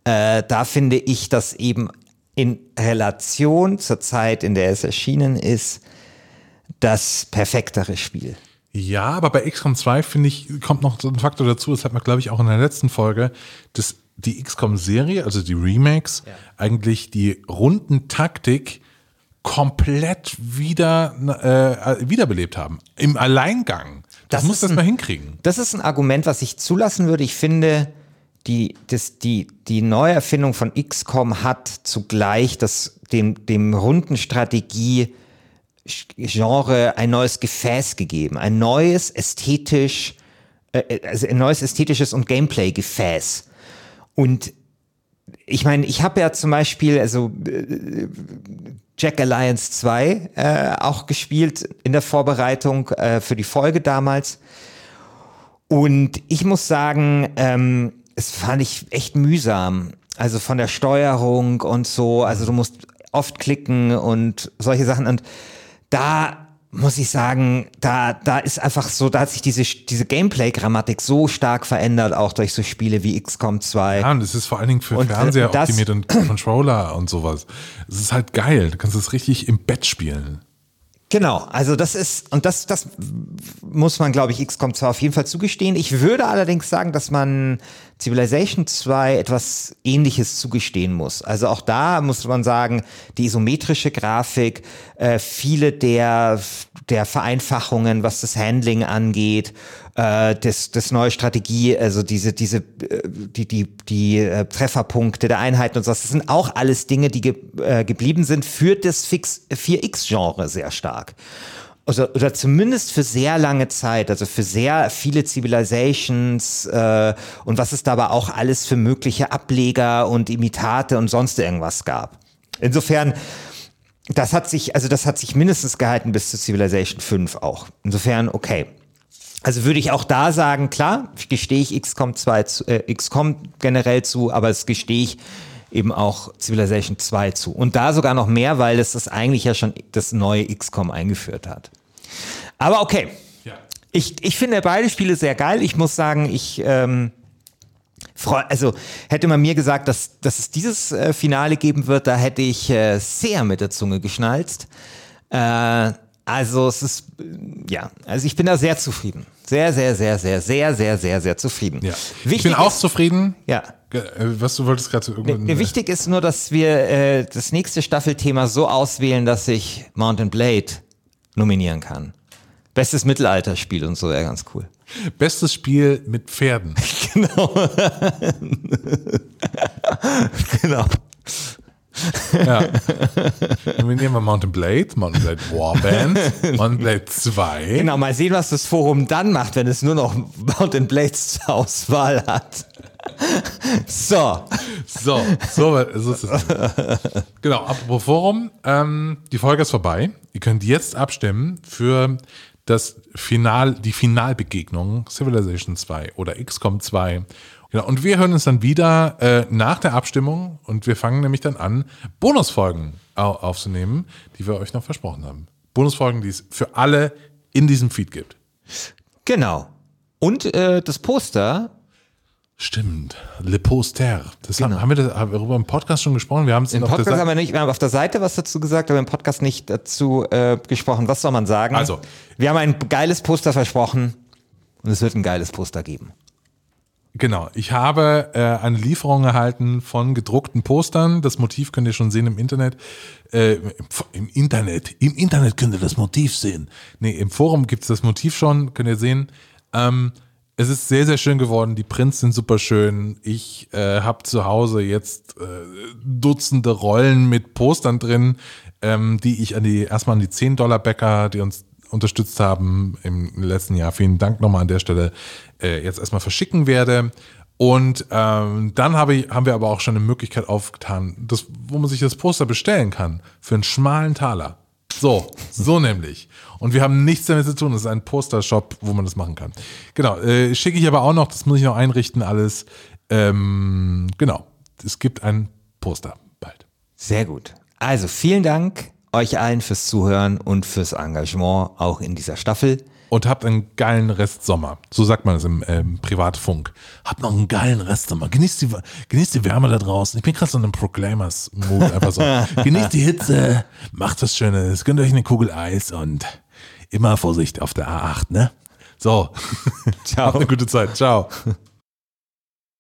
äh, 0.05 0.43
da 0.47 0.65
finde 0.65 0.97
ich, 0.97 1.29
dass 1.29 1.53
eben 1.55 1.89
in 2.35 2.59
Relation 2.79 3.79
zur 3.79 4.01
Zeit, 4.01 4.43
in 4.43 4.55
der 4.55 4.71
es 4.71 4.85
erschienen 4.85 5.37
ist, 5.37 5.81
das 6.81 7.27
perfektere 7.31 7.97
Spiel. 7.97 8.37
Ja, 8.73 9.05
aber 9.05 9.31
bei 9.31 9.49
XCOM 9.49 9.77
2 9.77 10.03
finde 10.03 10.29
ich, 10.29 10.49
kommt 10.61 10.83
noch 10.83 11.01
so 11.01 11.09
ein 11.09 11.19
Faktor 11.19 11.47
dazu, 11.47 11.71
das 11.71 11.85
hat 11.85 11.93
man, 11.93 12.03
glaube 12.03 12.21
ich, 12.21 12.31
auch 12.31 12.41
in 12.41 12.47
der 12.47 12.59
letzten 12.59 12.89
Folge, 12.89 13.31
dass 13.73 13.97
die 14.17 14.43
XCOM-Serie, 14.43 15.25
also 15.25 15.43
die 15.43 15.55
Remakes, 15.55 16.25
eigentlich 16.57 17.11
die 17.11 17.43
Rundentaktik 17.49 18.81
komplett 19.43 20.37
wieder 20.39 21.15
äh, 22.01 22.09
wiederbelebt 22.09 22.57
haben. 22.57 22.79
Im 22.97 23.17
Alleingang. 23.17 24.03
Das, 24.29 24.41
Das 24.41 24.45
muss 24.45 24.61
das 24.61 24.71
ein- 24.71 24.77
mal 24.77 24.85
hinkriegen. 24.85 25.39
Das 25.43 25.59
ist 25.59 25.75
ein 25.75 25.81
Argument, 25.81 26.27
was 26.27 26.43
ich 26.43 26.57
zulassen 26.57 27.07
würde. 27.07 27.23
Ich 27.25 27.35
finde, 27.35 27.93
die, 28.47 28.75
das, 28.89 29.19
die, 29.19 29.47
die 29.69 29.83
Neuerfindung 29.83 30.55
von 30.55 30.73
XCOM 30.75 31.43
hat 31.43 31.69
zugleich 31.69 32.59
das, 32.59 33.01
dem, 33.13 33.47
dem 33.47 33.75
runden 33.75 34.17
Strategie 34.17 35.15
Genre 36.17 36.97
ein 36.97 37.11
neues 37.11 37.41
Gefäß 37.41 37.97
gegeben. 37.97 38.39
Ein 38.39 38.59
neues 38.59 39.11
ästhetisch, 39.11 40.15
äh, 40.73 41.01
also 41.07 41.27
ein 41.27 41.37
neues 41.37 41.61
ästhetisches 41.61 42.15
und 42.15 42.27
Gameplay-Gefäß. 42.27 43.49
Und 44.15 44.55
ich 45.47 45.65
meine, 45.65 45.85
ich 45.85 46.03
habe 46.03 46.21
ja 46.21 46.33
zum 46.33 46.51
Beispiel, 46.51 46.99
also 46.99 47.31
äh, 47.47 48.09
Jack 48.97 49.21
Alliance 49.21 49.73
2 49.73 50.31
äh, 50.37 50.77
auch 50.81 51.07
gespielt 51.07 51.69
in 51.83 51.93
der 51.93 52.03
Vorbereitung 52.03 52.89
äh, 52.91 53.21
für 53.21 53.37
die 53.37 53.45
Folge 53.45 53.81
damals. 53.81 54.39
Und 55.69 56.23
ich 56.29 56.45
muss 56.45 56.69
sagen, 56.69 57.29
ähm, 57.37 57.93
es 58.17 58.31
fand 58.31 58.63
ich 58.63 58.87
echt 58.91 59.17
mühsam. 59.17 59.93
Also 60.17 60.39
von 60.39 60.59
der 60.59 60.69
Steuerung 60.69 61.61
und 61.61 61.87
so. 61.87 62.25
Also 62.25 62.47
du 62.47 62.53
musst 62.53 62.87
oft 63.13 63.39
klicken 63.39 63.93
und 63.97 64.53
solche 64.59 64.85
Sachen. 64.85 65.07
Und 65.07 65.23
da 65.91 66.45
muss 66.71 66.99
ich 66.99 67.09
sagen, 67.09 67.69
da, 67.81 68.13
da 68.13 68.39
ist 68.39 68.61
einfach 68.61 68.89
so, 68.89 69.09
da 69.09 69.21
hat 69.21 69.31
sich 69.31 69.43
diese, 69.43 69.63
diese 69.63 70.05
Gameplay-Grammatik 70.05 71.01
so 71.01 71.29
stark 71.29 71.67
verändert, 71.67 72.13
auch 72.13 72.33
durch 72.33 72.53
so 72.53 72.63
Spiele 72.63 73.03
wie 73.03 73.21
XCOM 73.21 73.61
2. 73.61 74.01
Ja, 74.01 74.11
und 74.11 74.23
es 74.23 74.35
ist 74.35 74.47
vor 74.47 74.59
allen 74.59 74.69
Dingen 74.69 74.81
für 74.81 74.99
Und, 74.99 75.11
äh, 75.11 75.15
Fernseher 75.15 75.55
optimiert 75.55 75.91
und 75.91 76.09
Controller 76.09 76.97
und 76.97 77.09
sowas. 77.09 77.47
Es 77.89 78.01
ist 78.01 78.13
halt 78.13 78.33
geil. 78.33 78.71
Du 78.71 78.77
kannst 78.77 78.97
es 78.97 79.13
richtig 79.13 79.49
im 79.49 79.59
Bett 79.59 79.87
spielen. 79.87 80.41
Genau, 81.15 81.47
also 81.53 81.77
das 81.77 81.95
ist, 81.95 82.33
und 82.33 82.45
das, 82.45 82.67
das 82.67 82.89
muss 83.63 84.01
man, 84.01 84.11
glaube 84.11 84.33
ich, 84.33 84.45
XCOM 84.45 84.75
2 84.75 84.89
auf 84.89 85.01
jeden 85.01 85.15
Fall 85.15 85.27
zugestehen. 85.27 85.77
Ich 85.77 86.01
würde 86.01 86.27
allerdings 86.27 86.69
sagen, 86.69 86.91
dass 86.91 87.13
man 87.13 87.59
Civilization 88.01 88.67
2 88.67 89.19
etwas 89.19 89.77
ähnliches 89.85 90.41
zugestehen 90.41 90.93
muss. 90.93 91.23
Also 91.23 91.47
auch 91.47 91.61
da 91.61 92.01
muss 92.01 92.27
man 92.27 92.43
sagen, 92.43 92.83
die 93.17 93.27
isometrische 93.27 93.93
Grafik, 93.93 94.63
äh, 94.97 95.21
viele 95.21 95.71
der, 95.71 96.41
der 96.89 97.05
Vereinfachungen, 97.05 98.03
was 98.03 98.21
das 98.21 98.35
Handling 98.35 98.83
angeht, 98.83 99.55
äh, 99.97 100.35
das, 100.35 100.71
das 100.71 100.91
neue 100.91 101.11
Strategie, 101.11 101.77
also 101.79 102.03
diese, 102.03 102.33
diese, 102.33 102.59
äh, 102.59 102.63
die, 103.05 103.47
die, 103.47 103.77
die 103.89 104.19
äh, 104.19 104.45
Trefferpunkte 104.47 105.29
der 105.29 105.39
Einheiten 105.39 105.79
und 105.79 105.85
so, 105.85 105.91
das 105.91 106.03
sind 106.03 106.29
auch 106.29 106.55
alles 106.57 106.87
Dinge, 106.87 107.09
die 107.09 107.21
ge, 107.21 107.35
äh, 107.61 107.85
geblieben 107.85 108.25
sind 108.25 108.45
für 108.45 108.75
das 108.75 109.07
Fix 109.07 109.47
4X-Genre 109.51 110.49
sehr 110.49 110.71
stark. 110.71 111.15
Also, 111.87 112.09
oder 112.15 112.33
zumindest 112.33 112.93
für 112.93 113.03
sehr 113.03 113.37
lange 113.37 113.69
Zeit, 113.69 114.11
also 114.11 114.25
für 114.25 114.43
sehr 114.43 114.89
viele 114.89 115.27
Civilizations 115.27 116.65
äh, 116.65 117.15
und 117.45 117.59
was 117.59 117.73
es 117.73 117.83
da 117.83 117.93
aber 117.93 118.11
auch 118.11 118.31
alles 118.31 118.65
für 118.65 118.77
mögliche 118.77 119.33
Ableger 119.33 120.09
und 120.09 120.31
Imitate 120.31 120.97
und 120.97 121.09
sonst 121.09 121.39
irgendwas 121.39 121.85
gab. 121.85 122.19
Insofern, 122.59 123.13
das 124.09 124.33
hat 124.33 124.49
sich, 124.49 124.75
also 124.75 124.89
das 124.89 125.05
hat 125.05 125.19
sich 125.19 125.37
mindestens 125.37 125.77
gehalten 125.77 126.13
bis 126.13 126.31
zu 126.31 126.39
Civilization 126.39 127.01
5 127.01 127.37
auch. 127.37 127.69
Insofern, 127.83 128.31
okay. 128.31 128.67
Also 129.45 129.65
würde 129.65 129.79
ich 129.79 129.91
auch 129.91 130.05
da 130.05 130.33
sagen, 130.33 130.71
klar, 130.71 131.13
gestehe 131.29 131.61
ich 131.61 131.81
XCOM 131.81 132.17
2 132.17 132.43
zu, 132.45 132.67
äh, 132.67 132.93
XCOM 132.93 133.37
generell 133.61 134.03
zu, 134.03 134.33
aber 134.33 134.49
es 134.49 134.65
gestehe 134.65 135.05
ich 135.05 135.19
eben 135.71 135.93
auch 135.93 136.33
Civilization 136.41 136.99
2 136.99 137.33
zu. 137.33 137.53
Und 137.53 137.77
da 137.77 137.93
sogar 137.93 138.15
noch 138.15 138.27
mehr, 138.27 138.59
weil 138.59 138.79
es 138.79 138.93
das 138.93 139.07
eigentlich 139.07 139.45
ja 139.45 139.53
schon 139.53 139.75
das 139.93 140.13
neue 140.13 140.47
XCOM 140.47 140.91
eingeführt 140.91 141.47
hat. 141.47 141.71
Aber 142.57 142.81
okay. 142.81 143.09
Ja. 143.45 143.53
Ich, 143.93 144.25
ich 144.25 144.39
finde 144.39 144.63
beide 144.63 144.89
Spiele 144.89 145.15
sehr 145.15 145.35
geil. 145.35 145.63
Ich 145.63 145.77
muss 145.77 145.95
sagen, 145.95 146.25
ich 146.33 146.63
ähm, 146.65 147.13
also 148.49 148.73
hätte 149.11 149.27
man 149.27 149.43
mir 149.43 149.55
gesagt, 149.55 149.89
dass, 149.89 150.21
dass 150.21 150.39
es 150.39 150.51
dieses 150.51 150.93
äh, 150.93 151.13
Finale 151.13 151.59
geben 151.59 151.87
wird, 151.87 152.07
da 152.07 152.17
hätte 152.17 152.41
ich 152.41 152.71
äh, 152.71 152.99
sehr 152.99 153.45
mit 153.45 153.61
der 153.61 153.69
Zunge 153.69 154.01
geschnalzt. 154.01 154.69
Äh, 155.29 155.93
also 156.25 156.69
es 156.69 156.83
ist, 156.83 157.05
ja, 157.69 157.91
also 158.07 158.27
ich 158.27 158.37
bin 158.37 158.47
da 158.47 158.57
sehr 158.57 158.79
zufrieden. 158.79 159.27
Sehr, 159.47 159.73
sehr, 159.73 159.95
sehr, 159.95 160.19
sehr, 160.19 160.41
sehr, 160.41 160.75
sehr, 160.75 160.99
sehr, 160.99 161.21
sehr 161.21 161.37
zufrieden. 161.37 161.81
Ja. 161.83 161.93
ich 162.25 162.43
bin 162.43 162.55
auch 162.55 162.69
ist, 162.69 162.81
zufrieden. 162.81 163.35
Ja. 163.47 163.63
Äh, 163.93 164.01
Was 164.41 164.57
du 164.57 164.65
wolltest 164.65 164.91
gerade 164.91 165.11
irgendwann. 165.11 165.45
Nee, 165.45 165.59
wichtig 165.59 165.89
ist 165.89 166.07
nur, 166.07 166.23
dass 166.23 166.51
wir 166.51 166.89
äh, 166.89 167.27
das 167.27 167.53
nächste 167.53 167.83
Staffelthema 167.83 168.47
so 168.47 168.69
auswählen, 168.69 169.27
dass 169.27 169.47
ich 169.49 169.85
Mountain 169.95 170.31
Blade 170.31 170.73
nominieren 171.35 171.81
kann. 171.81 172.15
Bestes 172.73 173.05
Mittelalterspiel 173.05 173.85
und 173.85 173.97
so 173.97 174.09
wäre 174.09 174.25
ganz 174.25 174.45
cool. 174.55 174.67
Bestes 175.19 175.53
Spiel 175.53 176.03
mit 176.07 176.31
Pferden. 176.31 176.75
Genau. 177.15 177.55
Ja. 182.33 182.69
Nominieren 183.79 184.13
wir 184.13 184.21
Mountain 184.21 184.53
Blade, 184.53 184.89
Mountain 184.97 185.23
Blade 185.23 185.41
Warband, 185.53 186.19
Mountain 186.57 186.79
Blade 186.79 187.05
2. 187.05 187.67
Genau, 187.79 187.97
mal 187.97 188.15
sehen, 188.15 188.33
was 188.33 188.51
das 188.51 188.67
Forum 188.67 189.07
dann 189.07 189.33
macht, 189.33 189.57
wenn 189.57 189.67
es 189.67 189.83
nur 189.83 189.95
noch 189.95 190.15
Mountain 190.59 190.87
Blades 190.87 191.35
zur 191.35 191.55
Auswahl 191.55 192.25
hat. 192.27 192.67
So. 193.87 194.45
So, 194.87 195.21
so, 195.53 195.85
so 195.95 196.13
ist 196.13 196.25
es. 196.25 196.47
Genau, 197.43 197.65
apropos 197.65 198.05
Forum, 198.05 198.51
ähm, 198.65 199.19
die 199.31 199.39
Folge 199.39 199.63
ist 199.63 199.71
vorbei. 199.71 200.11
Ihr 200.33 200.41
könnt 200.41 200.65
jetzt 200.65 200.97
abstimmen 200.97 201.61
für 201.69 202.17
das 202.67 202.97
Final, 203.15 203.75
die 203.75 203.93
Finalbegegnung 203.93 205.07
Civilization 205.09 205.77
2 205.77 206.13
oder 206.17 206.35
XCOM 206.43 206.81
2. 206.81 207.25
Genau, 207.75 207.89
und 207.89 208.05
wir 208.05 208.19
hören 208.19 208.33
uns 208.33 208.45
dann 208.45 208.63
wieder 208.63 209.17
äh, 209.19 209.47
nach 209.51 209.81
der 209.81 209.95
Abstimmung 209.95 210.61
und 210.63 210.87
wir 210.87 210.95
fangen 210.95 211.23
nämlich 211.23 211.41
dann 211.41 211.57
an, 211.57 211.87
Bonusfolgen 212.21 212.93
au 213.17 213.33
aufzunehmen, 213.33 214.07
die 214.39 214.47
wir 214.47 214.61
euch 214.61 214.75
noch 214.75 214.85
versprochen 214.85 215.25
haben. 215.25 215.49
Bonusfolgen, 215.75 216.23
die 216.23 216.29
es 216.29 216.45
für 216.51 216.77
alle 216.77 217.13
in 217.53 217.67
diesem 217.67 217.91
Feed 217.91 218.13
gibt. 218.13 218.37
Genau. 219.25 219.67
Und 220.21 220.55
äh, 220.55 220.83
das 220.83 221.01
Poster 221.01 221.71
Stimmt, 222.57 223.17
Le 223.41 223.59
Poster. 223.59 224.25
Das 224.43 224.61
haben, 224.61 224.81
haben, 224.81 224.91
wir 224.91 224.95
das, 224.95 225.13
haben 225.13 225.33
wir 225.33 225.39
darüber 225.41 225.57
im 225.57 225.65
Podcast 225.65 226.05
schon 226.05 226.15
gesprochen? 226.15 226.47
Wir 226.47 226.55
haben 226.55 226.67
es 226.67 226.75
Im 226.75 226.85
auf 226.85 226.91
der 226.91 226.99
Podcast 226.99 227.19
haben 227.19 227.27
wir 227.27 227.35
nicht, 227.35 227.53
wir 227.53 227.59
haben 227.59 227.71
auf 227.71 227.81
der 227.81 227.89
Seite 227.89 228.21
was 228.21 228.37
dazu 228.37 228.61
gesagt, 228.61 228.93
aber 228.93 229.01
im 229.01 229.07
Podcast 229.07 229.43
nicht 229.43 229.69
dazu 229.69 230.25
äh, 230.31 230.59
gesprochen. 230.69 231.09
Was 231.09 231.23
soll 231.23 231.33
man 231.33 231.47
sagen? 231.47 231.75
Also. 231.75 231.99
Wir 232.39 232.51
haben 232.51 232.57
ein 232.57 232.77
geiles 232.89 233.21
Poster 233.23 233.53
versprochen 233.53 234.15
und 234.85 234.93
es 234.93 235.03
wird 235.03 235.17
ein 235.17 235.25
geiles 235.25 235.51
Poster 235.51 235.83
geben. 235.83 236.13
Genau, 237.17 237.49
ich 237.55 237.71
habe 237.71 238.31
äh, 238.35 238.41
eine 238.41 238.77
Lieferung 238.77 239.23
erhalten 239.23 239.81
von 239.81 240.15
gedruckten 240.15 240.65
Postern. 240.65 241.23
Das 241.23 241.39
Motiv 241.39 241.71
könnt 241.71 241.87
ihr 241.87 241.93
schon 241.93 242.11
sehen 242.11 242.27
im 242.27 242.39
Internet. 242.39 242.77
Äh, 243.31 243.59
im, 244.13 244.29
Internet, 244.35 244.97
im 244.99 245.15
Internet 245.15 245.57
könnt 245.57 245.75
ihr 245.75 245.81
das 245.81 245.97
Motiv 245.97 246.35
sehen. 246.35 246.69
Nee, 246.99 247.13
im 247.13 247.31
Forum 247.31 247.69
gibt 247.69 247.83
es 247.83 247.89
das 247.89 248.03
Motiv 248.03 248.37
schon, 248.37 248.75
könnt 248.75 248.89
ihr 248.89 248.97
sehen. 248.97 249.31
Ähm, 249.73 250.13
es 250.57 250.69
ist 250.69 250.89
sehr, 250.89 251.07
sehr 251.07 251.17
schön 251.17 251.39
geworden. 251.39 251.77
Die 251.77 251.85
Prints 251.85 252.19
sind 252.19 252.33
super 252.33 252.59
schön. 252.59 253.19
Ich 253.23 253.69
äh, 253.73 254.01
habe 254.01 254.25
zu 254.25 254.45
Hause 254.45 254.83
jetzt 254.83 255.37
äh, 255.41 255.45
Dutzende 256.05 256.71
Rollen 256.71 257.29
mit 257.29 257.55
Postern 257.55 258.01
drin, 258.01 258.39
ähm, 258.83 259.21
die 259.23 259.41
ich 259.41 259.55
an 259.55 259.63
die 259.63 259.85
erstmal 259.85 260.15
an 260.15 260.21
die 260.21 260.31
10 260.31 260.57
Dollar 260.57 260.81
Bäcker, 260.81 261.29
die 261.29 261.41
uns 261.41 261.65
unterstützt 261.95 262.39
haben 262.41 262.99
im 263.03 263.31
letzten 263.43 263.77
Jahr. 263.77 263.93
Vielen 263.93 264.19
Dank 264.19 264.41
nochmal 264.41 264.63
an 264.63 264.69
der 264.69 264.79
Stelle. 264.79 265.13
Äh, 265.63 265.83
jetzt 265.83 265.99
erstmal 265.99 266.21
verschicken 266.21 266.67
werde. 266.67 267.13
Und 267.57 268.07
ähm, 268.11 268.73
dann 268.75 268.97
habe 268.97 269.15
ich, 269.15 269.31
haben 269.31 269.47
wir 269.47 269.55
aber 269.55 269.71
auch 269.71 269.81
schon 269.81 269.97
eine 269.97 270.05
Möglichkeit 270.05 270.49
aufgetan, 270.49 271.15
das, 271.19 271.47
wo 271.69 271.79
man 271.79 271.89
sich 271.89 272.01
das 272.01 272.17
Poster 272.17 272.47
bestellen 272.47 272.91
kann 272.91 273.23
für 273.41 273.55
einen 273.55 273.63
schmalen 273.63 274.15
Taler. 274.15 274.59
So, 274.93 275.31
so 275.51 275.79
nämlich. 275.81 276.29
Und 276.59 276.75
wir 276.75 276.83
haben 276.83 277.05
nichts 277.05 277.27
damit 277.27 277.47
zu 277.47 277.55
tun. 277.55 277.73
Das 277.73 277.83
ist 277.83 277.87
ein 277.87 278.05
Poster-Shop, 278.05 278.77
wo 278.81 278.93
man 278.93 279.05
das 279.05 279.17
machen 279.17 279.35
kann. 279.35 279.53
Genau, 279.95 280.19
äh, 280.19 280.55
schicke 280.55 280.79
ich 280.79 280.87
aber 280.87 281.03
auch 281.03 281.13
noch, 281.13 281.29
das 281.29 281.47
muss 281.47 281.59
ich 281.59 281.65
noch 281.65 281.77
einrichten, 281.77 282.23
alles. 282.23 282.67
Ähm, 283.11 284.09
genau, 284.19 284.47
es 284.83 284.99
gibt 284.99 285.23
ein 285.23 285.49
Poster 285.81 286.17
bald. 286.41 286.67
Sehr 286.97 287.25
gut. 287.25 287.55
Also 287.79 288.09
vielen 288.09 288.43
Dank 288.43 288.94
euch 289.15 289.39
allen 289.39 289.61
fürs 289.61 289.87
Zuhören 289.87 290.39
und 290.39 290.67
fürs 290.67 290.93
Engagement 290.93 291.71
auch 291.79 292.01
in 292.01 292.15
dieser 292.15 292.37
Staffel. 292.37 292.85
Und 293.09 293.27
habt 293.27 293.45
einen 293.45 293.69
geilen 293.77 294.11
Rest 294.11 294.45
Sommer. 294.45 294.79
So 294.93 295.05
sagt 295.05 295.25
man 295.25 295.37
es 295.37 295.45
im 295.45 295.65
ähm, 295.69 295.99
Privatfunk. 296.01 296.73
Habt 297.05 297.21
noch 297.21 297.33
einen 297.33 297.47
geilen 297.47 297.81
Rest 297.81 298.09
Sommer. 298.09 298.29
Genießt 298.29 298.63
die, 298.63 298.69
genießt 299.09 299.35
die 299.37 299.45
Wärme 299.45 299.69
da 299.69 299.79
draußen. 299.79 300.19
Ich 300.19 300.25
bin 300.25 300.35
gerade 300.35 300.51
so 300.51 300.59
in 300.59 300.65
einem 300.65 300.73
Proclaimers-Mood. 300.73 301.93
Einfach 301.93 302.13
so. 302.13 302.23
Genießt 302.63 302.93
die 302.93 303.01
Hitze, 303.01 303.65
macht 303.93 304.21
was 304.21 304.37
Schönes, 304.37 304.85
gönnt 304.85 304.99
euch 304.99 305.13
eine 305.13 305.23
Kugel 305.23 305.53
Eis 305.53 305.93
und 305.93 306.27
immer 306.91 307.17
Vorsicht 307.17 307.63
auf 307.63 307.73
der 307.73 307.89
A8, 307.89 308.25
ne? 308.31 308.51
So. 308.99 309.29
Ciao. 310.05 310.27
Habt 310.27 310.37
eine 310.37 310.47
gute 310.47 310.67
Zeit. 310.67 310.97
Ciao. 310.97 311.29